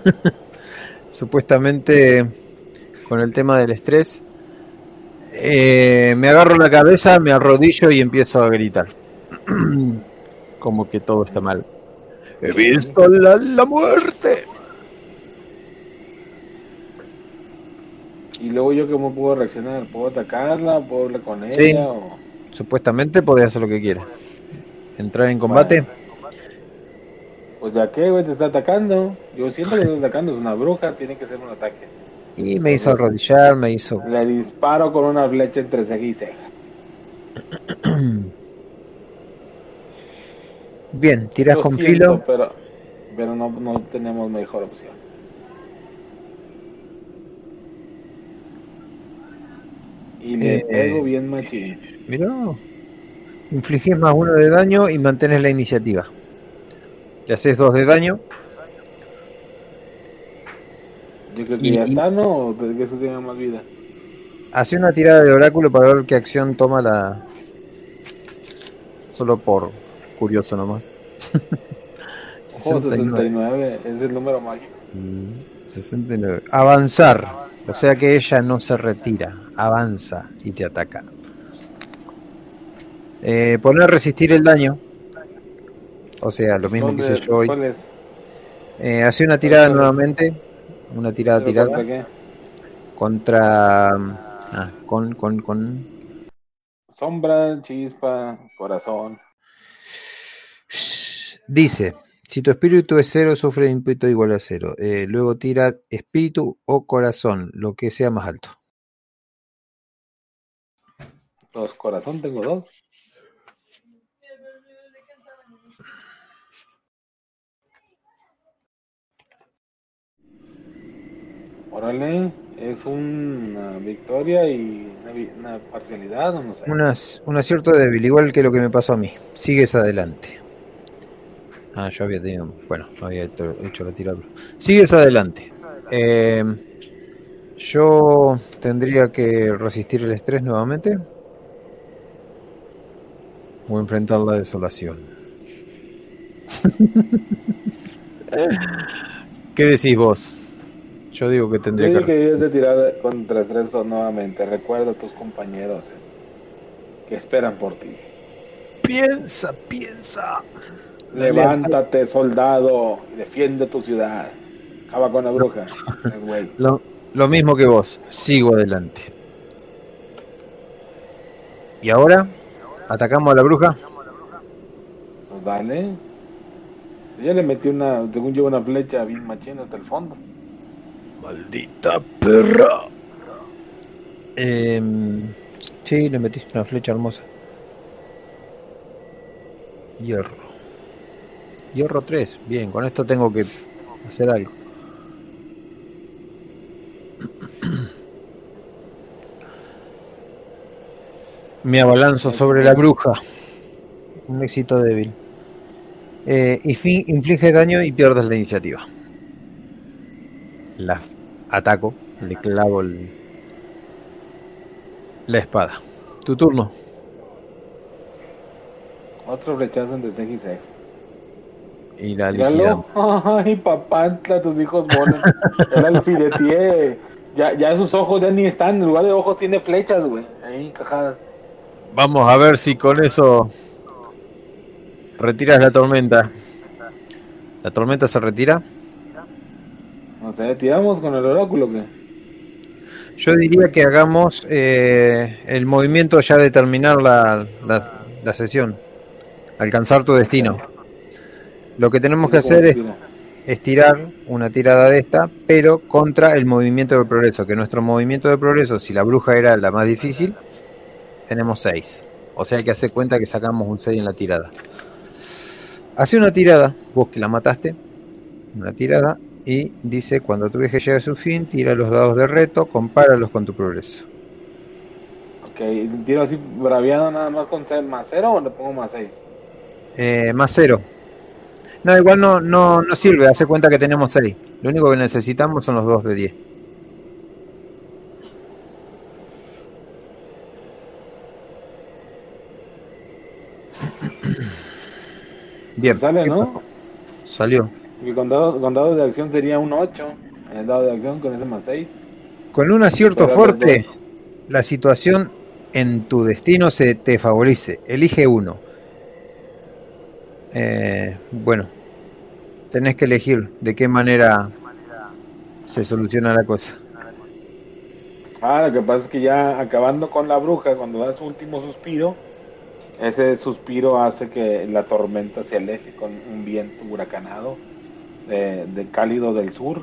[1.10, 2.47] supuestamente
[3.08, 4.24] con el tema del estrés,
[5.34, 8.88] eh, me agarro la cabeza, me arrodillo y empiezo a gritar.
[10.60, 11.66] Como que todo está mal.
[12.42, 14.44] He visto la, la muerte.
[18.40, 20.80] Y luego yo cómo puedo reaccionar, ¿puedo atacarla?
[20.80, 21.56] ¿Puedo hablar con ella?
[21.56, 21.74] Sí.
[21.76, 22.18] O...
[22.52, 24.06] Supuestamente podés hacer lo que quieras.
[24.98, 25.86] Entrar en combate.
[27.60, 29.16] Pues ya que, güey, te está atacando.
[29.36, 31.88] Yo siento que te está atacando, es una bruja, tiene que ser un ataque.
[32.38, 34.02] Y me hizo arrodillar, me hizo...
[34.08, 36.50] Le disparo con una flecha entre ceja y ceja.
[40.92, 42.24] Bien, tiras Lo con siento, filo.
[42.26, 42.54] Pero,
[43.16, 44.94] pero no, no tenemos mejor opción.
[50.20, 51.80] Y le Eh, pego bien machín.
[52.08, 52.28] Mirá.
[53.52, 56.06] Infligís más uno de daño y mantienes la iniciativa.
[57.28, 58.20] Le haces dos de daño.
[61.38, 63.62] Yo creo que y- ya está, que eso tiene más vida.
[64.54, 67.26] Hace una tirada de oráculo para ver qué acción toma la.
[69.10, 69.72] Solo por
[70.18, 70.98] curioso nomás.
[71.34, 73.30] Ojo, 69.
[73.30, 74.72] 69, es el número mágico.
[74.94, 75.26] Mm,
[75.66, 76.44] 69.
[76.52, 77.28] Avanzar.
[77.68, 79.38] O sea que ella no se retira.
[79.58, 81.04] Avanza y te ataca.
[83.22, 84.78] Eh, poner resistir el daño.
[86.22, 87.48] O sea, lo mismo que ¿Dónde- hice yo hoy.
[88.80, 90.34] Eh, hace una tirada nuevamente.
[90.96, 91.68] Una tirada ¿Pero tirada.
[91.68, 92.06] contra qué?
[92.96, 93.90] Contra.
[93.90, 95.86] Ah, con, con, con.
[96.90, 99.20] Sombra, chispa, corazón.
[101.48, 101.96] Dice:
[102.28, 104.74] Si tu espíritu es cero, sufre de ímpetu igual a cero.
[104.78, 108.50] Eh, luego tira espíritu o corazón, lo que sea más alto.
[111.54, 112.66] Dos corazón, tengo dos.
[121.78, 124.92] Órale, es una victoria y
[125.38, 126.66] una, parcialidad, o no sé.
[127.28, 129.12] Un acierto débil, igual que lo que me pasó a mí.
[129.36, 130.40] Sigues adelante.
[131.76, 132.52] Ah, yo había tenido.
[132.68, 134.18] Bueno, no había hecho, hecho la tirada.
[134.58, 135.54] Sigues adelante.
[135.92, 136.44] Eh,
[137.58, 140.98] yo tendría que resistir el estrés nuevamente.
[143.70, 144.98] O enfrentar la desolación.
[149.54, 150.36] ¿Qué decís vos?
[151.18, 152.06] Yo digo que Yo tendría digo que.
[152.06, 154.46] que debes de tirar contra estrés nuevamente.
[154.46, 155.96] Recuerda a tus compañeros eh,
[157.10, 157.98] que esperan por ti.
[158.84, 160.44] Piensa, piensa.
[161.16, 164.32] Levántate, soldado, y defiende tu ciudad.
[164.90, 165.66] Acaba con la bruja.
[166.58, 166.82] Lo,
[167.14, 169.02] lo mismo que vos, sigo adelante.
[171.82, 172.28] ¿Y ahora?
[172.88, 173.76] ¿Atacamos a la bruja?
[175.30, 175.98] Pues dale.
[177.18, 180.16] Yo ya le metí una, según yo, una flecha bien machina hasta el fondo.
[181.22, 182.90] Maldita perra.
[184.36, 185.34] Em,
[185.84, 187.24] sí, le metiste una flecha hermosa.
[190.00, 190.38] Hierro.
[191.74, 192.40] Hierro 3.
[192.48, 193.46] Bien, con esto tengo que
[194.06, 194.52] hacer algo.
[201.64, 203.14] Me abalanzo sobre la bruja.
[204.28, 205.14] Un éxito débil.
[206.26, 208.86] Eh, y fin, inflige daño y pierdes la iniciativa.
[210.78, 211.00] La
[211.50, 213.10] ataco, le clavo el-
[215.28, 215.74] la espada.
[216.24, 216.72] Tu turno.
[219.28, 220.60] Otro flechazo entre ceja
[222.00, 222.86] y la liquidamos.
[223.26, 225.20] Ay, papantla, tus hijos monos.
[225.76, 227.00] Era el fileteé.
[227.36, 230.26] Ya, ya sus ojos ya ni están, en lugar de ojos tiene flechas, güey.
[230.44, 231.18] Ahí encajadas.
[231.94, 233.50] Vamos a ver si con eso
[235.20, 236.30] retiras la tormenta.
[237.64, 238.62] ¿La tormenta se retira?
[240.58, 241.84] Tiramos con el oráculo, que
[243.18, 248.78] Yo diría que hagamos eh, el movimiento ya de terminar la, la- la sesión.
[249.58, 250.58] Alcanzar tu destino.
[251.78, 252.78] Lo que tenemos que hacer es,
[253.46, 257.46] es tirar una tirada de esta, pero contra el movimiento del progreso.
[257.48, 260.36] Que nuestro movimiento de progreso, si la bruja era la más difícil,
[261.28, 262.06] tenemos 6.
[262.36, 264.52] O sea que hace cuenta que sacamos un 6 en la tirada.
[265.96, 267.76] Hace una tirada, vos que la mataste,
[268.56, 269.18] una tirada,
[269.50, 273.30] y dice, cuando tu viaje llegue a su fin, tira los dados de reto, compáralos
[273.30, 274.06] con tu progreso.
[275.50, 279.24] Ok, tiro así braviado nada más con más cero o le pongo más seis.
[279.96, 280.82] Eh, más 0.
[281.86, 284.36] No, igual no, no, no sirve, hace cuenta que tenemos 6.
[284.62, 286.34] Lo único que necesitamos son los 2 de 10.
[295.78, 296.40] Bien, Sale, ¿qué ¿no?
[296.40, 296.62] pasó?
[297.24, 297.70] Salió.
[298.14, 300.06] Con dado, con dado de acción sería un 8.
[300.56, 301.88] El dado de acción con ese más 6.
[302.52, 303.86] Con un acierto fuerte,
[304.50, 305.32] la situación
[305.74, 307.80] en tu destino se te favorece.
[307.86, 308.60] Elige uno.
[310.54, 311.68] Eh, bueno,
[312.72, 314.50] tenés que elegir de qué manera
[315.66, 316.78] se soluciona la cosa.
[318.42, 321.60] Ah, lo que pasa es que ya acabando con la bruja, cuando da su último
[321.60, 322.16] suspiro,
[323.02, 327.58] ese suspiro hace que la tormenta se aleje con un viento huracanado
[328.28, 329.82] de, de cálido del sur,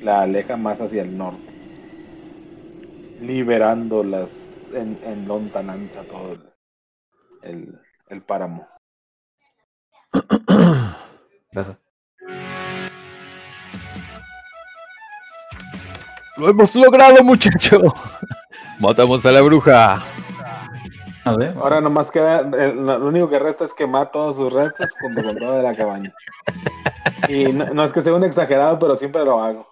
[0.00, 1.52] la aleja más hacia el norte,
[3.20, 6.42] liberándolas en, en lontananza todo el,
[7.42, 8.66] el, el páramo.
[11.52, 11.78] Gracias.
[16.36, 17.80] Lo hemos logrado, muchacho.
[18.78, 20.00] Matamos a la bruja.
[21.28, 21.54] A ver.
[21.58, 25.36] Ahora nomás queda, el- lo único que resta es quemar todos sus restos junto con
[25.36, 26.12] toda la cabaña.
[27.28, 29.66] Y no, no es que sea un exagerado, pero siempre lo hago.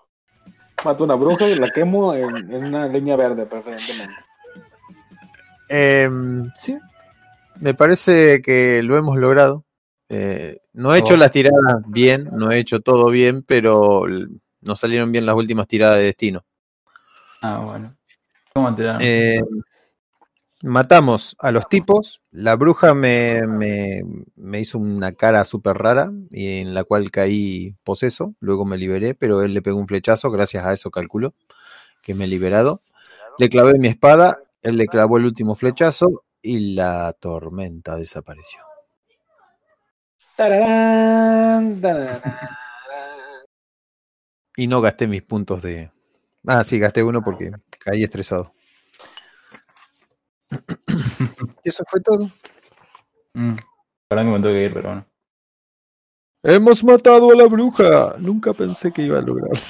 [0.84, 4.14] Mato una bruja y la quemo en, en una leña verde, preferentemente.
[5.68, 6.78] Em, sí,
[7.60, 9.64] me parece que lo hemos logrado.
[10.08, 11.16] Eh, no he hecho Oh.
[11.16, 14.04] las tiradas bien, no he hecho todo bien, pero
[14.60, 16.44] no salieron bien las últimas tiradas de destino.
[17.42, 17.96] Ah, bueno.
[18.54, 19.00] ¿Cómo tiraron?
[19.02, 19.40] Eh,
[20.66, 22.20] matamos a los tipos.
[22.30, 24.02] La bruja me, me-
[24.36, 28.34] me hizo una cara súper rara y en la cual caí poseso.
[28.40, 30.30] Luego me liberé, pero él le pegó un flechazo.
[30.30, 31.34] Gracias a eso calculo
[32.02, 32.82] que me he liberado.
[33.38, 34.36] Le clavé mi espada.
[34.62, 38.60] Él le clavó el último flechazo y la tormenta desapareció.
[40.36, 42.20] Tararán, tararán.
[44.56, 45.90] Y no gasté mis puntos de.
[46.46, 48.52] Ah, sí, gasté uno porque caí estresado.
[51.64, 52.30] y eso fue todo.
[53.34, 53.56] Mm.
[54.08, 55.06] Perdón que me tuve que ir, pero bueno.
[56.42, 58.14] Hemos matado a la bruja.
[58.18, 59.60] Nunca pensé que iba a lograrlo.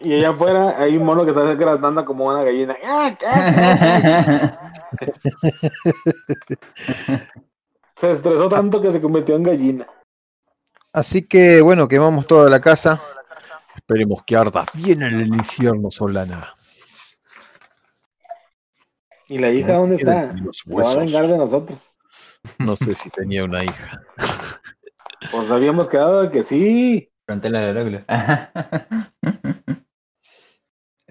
[0.00, 2.76] Y allá afuera hay un mono que está gratando como una gallina.
[2.84, 4.72] ¡Ah, ah, ah!
[7.94, 9.86] Se estresó tanto que se convirtió en gallina.
[10.92, 13.00] Así que bueno, quemamos toda la casa.
[13.76, 16.54] Esperemos que arda bien en el infierno, Solana.
[19.32, 20.34] ¿Y la hija dónde está?
[20.50, 21.96] Se va a vengar de nosotros.
[22.58, 24.02] No sé si tenía una hija.
[25.30, 27.08] Pues habíamos quedado de que sí.
[27.24, 28.04] Frontera oráculo.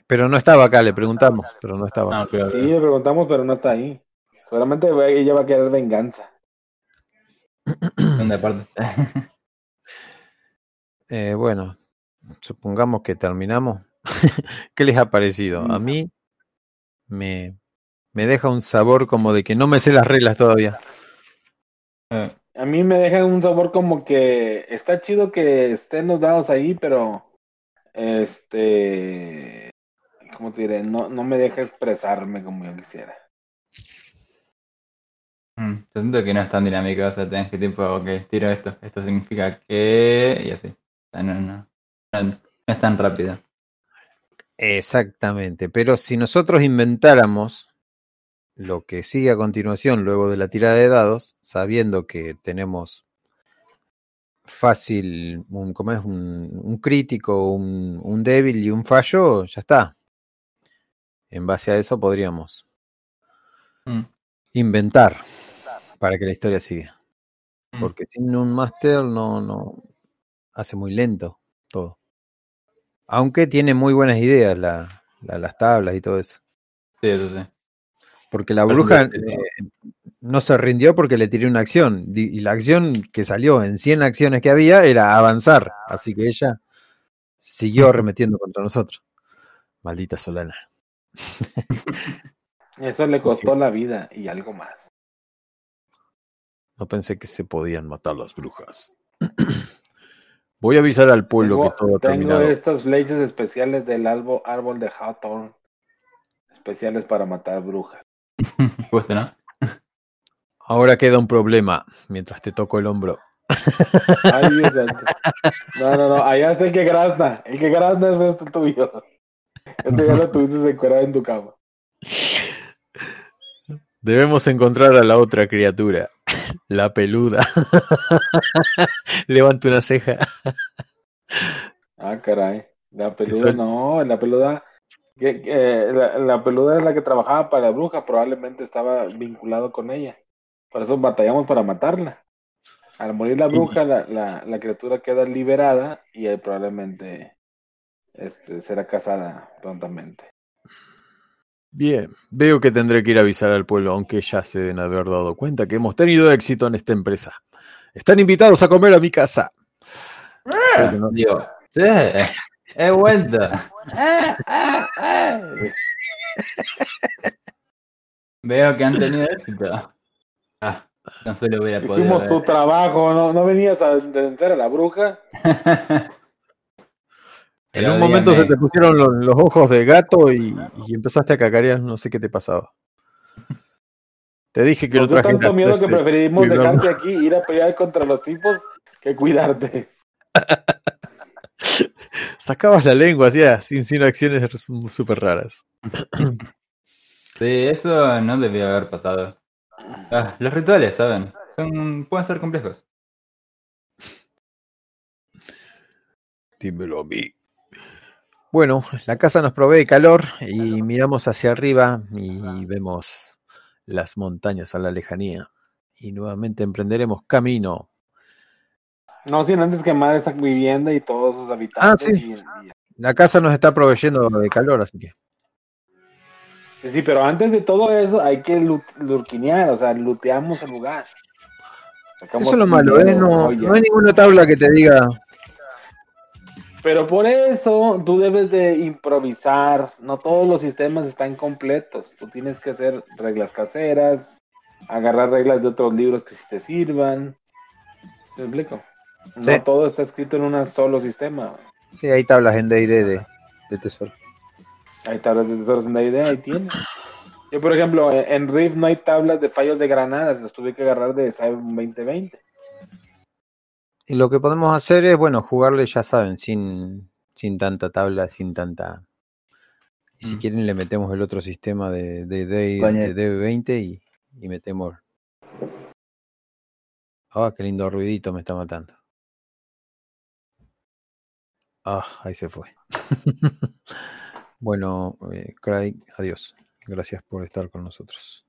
[0.07, 2.13] Pero no estaba acá, le preguntamos, pero no estaba.
[2.13, 2.31] no, acá.
[2.31, 4.01] pero, Sí, le preguntamos, pero no está ahí.
[4.43, 6.29] Seguramente ella va a querer venganza.
[7.95, 8.67] ¿Dónde aparte?
[11.07, 11.77] Eh, bueno,
[12.39, 13.81] supongamos que terminamos.
[14.75, 15.61] ¿Qué les ha parecido?
[15.61, 16.09] A mí
[17.07, 17.60] me,
[18.13, 20.79] me deja un sabor como de que no me sé las reglas todavía.
[22.55, 26.75] A mí me deja un sabor como que está chido que estén los dados ahí,
[26.75, 27.25] pero
[27.93, 29.71] este,
[30.37, 30.83] ¿cómo te diré?
[30.83, 33.15] No, no me deja expresarme como yo quisiera.
[35.57, 38.49] mm, Yo siento que no es tan dinámico, o sea, tenés que tipo, ok, tiro
[38.49, 40.41] esto, esto significa que...
[40.45, 40.67] y así.
[40.69, 40.75] O
[41.11, 41.67] sea, no, no,
[42.13, 43.37] no, no es tan rápido.
[44.57, 47.67] Exactamente, pero si nosotros inventáramos
[48.55, 53.05] lo que sigue a continuación luego de la tirada de dados, sabiendo que tenemos
[54.43, 55.99] fácil, un, ¿cómo es?
[55.99, 59.97] Un, un crítico, un, un débil y un fallo, ya está.
[61.31, 62.67] En base a eso podríamos
[63.85, 64.05] Mm.
[64.53, 65.17] inventar
[65.99, 66.99] para que la historia siga.
[67.73, 67.79] Mm.
[67.81, 69.83] Porque sin un máster no, no
[70.53, 71.39] hace muy lento
[71.69, 71.99] todo.
[73.05, 76.39] Aunque tiene muy buenas ideas la, la- las tablas y todo eso.
[77.01, 77.45] Sí, eso sí.
[78.31, 79.09] Porque la bruja eh,
[80.21, 82.05] no se rindió porque le tiré una acción.
[82.15, 85.73] Y la acción que salió en 100 acciones que había era avanzar.
[85.87, 86.61] Así que ella
[87.37, 89.03] siguió arremetiendo contra nosotros.
[89.83, 90.55] Maldita Solana.
[92.77, 94.93] Eso le costó la vida y algo más.
[96.77, 98.95] No pensé que se podían matar las brujas.
[100.61, 102.41] Voy a avisar al pueblo tengo, que todo ha tengo terminado.
[102.43, 105.51] estas flechas especiales del albo- árbol de Hawthorne.
[106.49, 108.01] Especiales para matar brujas.
[108.91, 109.35] Justo, ¿no?
[110.59, 113.19] Ahora queda un problema mientras te toco el hombro.
[114.23, 115.03] Ay, Dios santo.
[115.79, 116.23] No, no, no.
[116.23, 117.41] Allá está el que grazna.
[117.45, 119.03] El que grazna es este tuyo.
[119.83, 121.53] Este ya lo tuviste encuadrado en tu cama.
[124.01, 126.09] Debemos encontrar a la otra criatura,
[126.67, 127.45] la peluda.
[129.27, 130.17] Levanta una ceja.
[131.97, 132.65] Ah, caray.
[132.89, 134.63] La peluda no, la peluda.
[135.21, 139.71] Que- que, la, la peluda es la que trabajaba para la bruja, probablemente estaba vinculado
[139.71, 140.17] con ella.
[140.69, 142.23] Por eso batallamos para matarla.
[142.97, 147.35] Al morir la bruja, la, la, la criatura queda liberada y él probablemente
[148.13, 150.25] este, será casada prontamente.
[151.71, 155.05] Bien, veo que tendré que ir a avisar al pueblo, aunque ya se deben haber
[155.05, 157.31] dado cuenta que hemos tenido éxito en esta empresa.
[157.93, 159.51] Están invitados a comer a mi casa.
[160.97, 161.81] No- Digo, sí,
[162.75, 163.37] he vuelto.
[168.43, 169.91] Veo que han tenido éxito.
[170.61, 170.85] Ah,
[171.25, 171.99] no se lo hubiera podido.
[171.99, 172.45] Hicimos tu ver.
[172.45, 173.33] trabajo, ¿no?
[173.33, 175.19] ¿No venías a vencer a la bruja?
[177.73, 180.53] En un momento se te pusieron los, los ojos de gato y,
[180.87, 182.73] y empezaste a cacarear, no sé qué te pasaba.
[184.51, 187.73] Te dije que lo dio traje tanto miedo que preferimos dejarte aquí, ir a pelear
[187.73, 188.57] contra los tipos,
[188.99, 189.89] que cuidarte.
[192.41, 194.49] Sacabas la lengua, hacías insinuaciones
[194.87, 195.65] súper raras.
[197.37, 199.35] Sí, eso no debió haber pasado.
[200.11, 201.33] Ah, los rituales, ¿saben?
[201.55, 202.85] Son, pueden ser complejos.
[206.59, 207.33] Dímelo a mí.
[208.51, 213.39] Bueno, la casa nos provee calor y miramos hacia arriba y vemos
[213.87, 215.49] las montañas a la lejanía.
[215.95, 217.90] Y nuevamente emprenderemos camino.
[219.25, 222.07] No sin antes quemar esa vivienda y todos sus habitantes.
[222.07, 222.33] Ah, sí.
[222.63, 225.11] y- y- La casa nos está proveyendo de calor, así que.
[226.81, 230.71] sí, sí, pero antes de todo eso hay que lu- lurquinear, o sea, luteamos el
[230.71, 231.05] lugar.
[232.19, 233.15] Sacamos Eso es lo malo, ¿eh?
[233.15, 234.99] No, no hay ninguna tabla que te diga.
[236.83, 239.93] Pero por eso tú debes de improvisar.
[239.99, 242.15] No todos los sistemas están completos.
[242.17, 244.39] Tú tienes que hacer reglas caseras,
[244.87, 247.35] agarrar reglas de otros libros que sí te sirvan.
[248.35, 248.81] ¿Se me explico?
[249.35, 249.59] No Sí.
[249.63, 251.55] todo está escrito en un solo sistema.
[251.93, 253.25] Sí, hay tablas en DD de,
[253.69, 254.13] de tesoro.
[255.05, 256.73] Hay tablas de tesoros en idea, ahí tienes.
[257.51, 260.83] Yo, por ejemplo, en Rift no hay tablas de fallos de granadas, las tuve que
[260.83, 262.39] agarrar de Cyber 2020.
[264.07, 268.53] Y lo que podemos hacer es, bueno, jugarle, ya saben, sin, sin tanta tabla, sin
[268.53, 269.05] tanta.
[270.17, 270.39] Y si Mm.
[270.39, 274.01] quieren, le metemos el otro sistema de, de, de, de DB20 y,
[274.39, 274.95] y metemos.
[277.33, 278.93] Ah, qué lindo ruidito me está matando.
[281.83, 282.75] Ah, ahí se fue.
[284.59, 286.55] bueno, eh, Craig, adiós.
[286.85, 288.45] Gracias por estar con nosotros.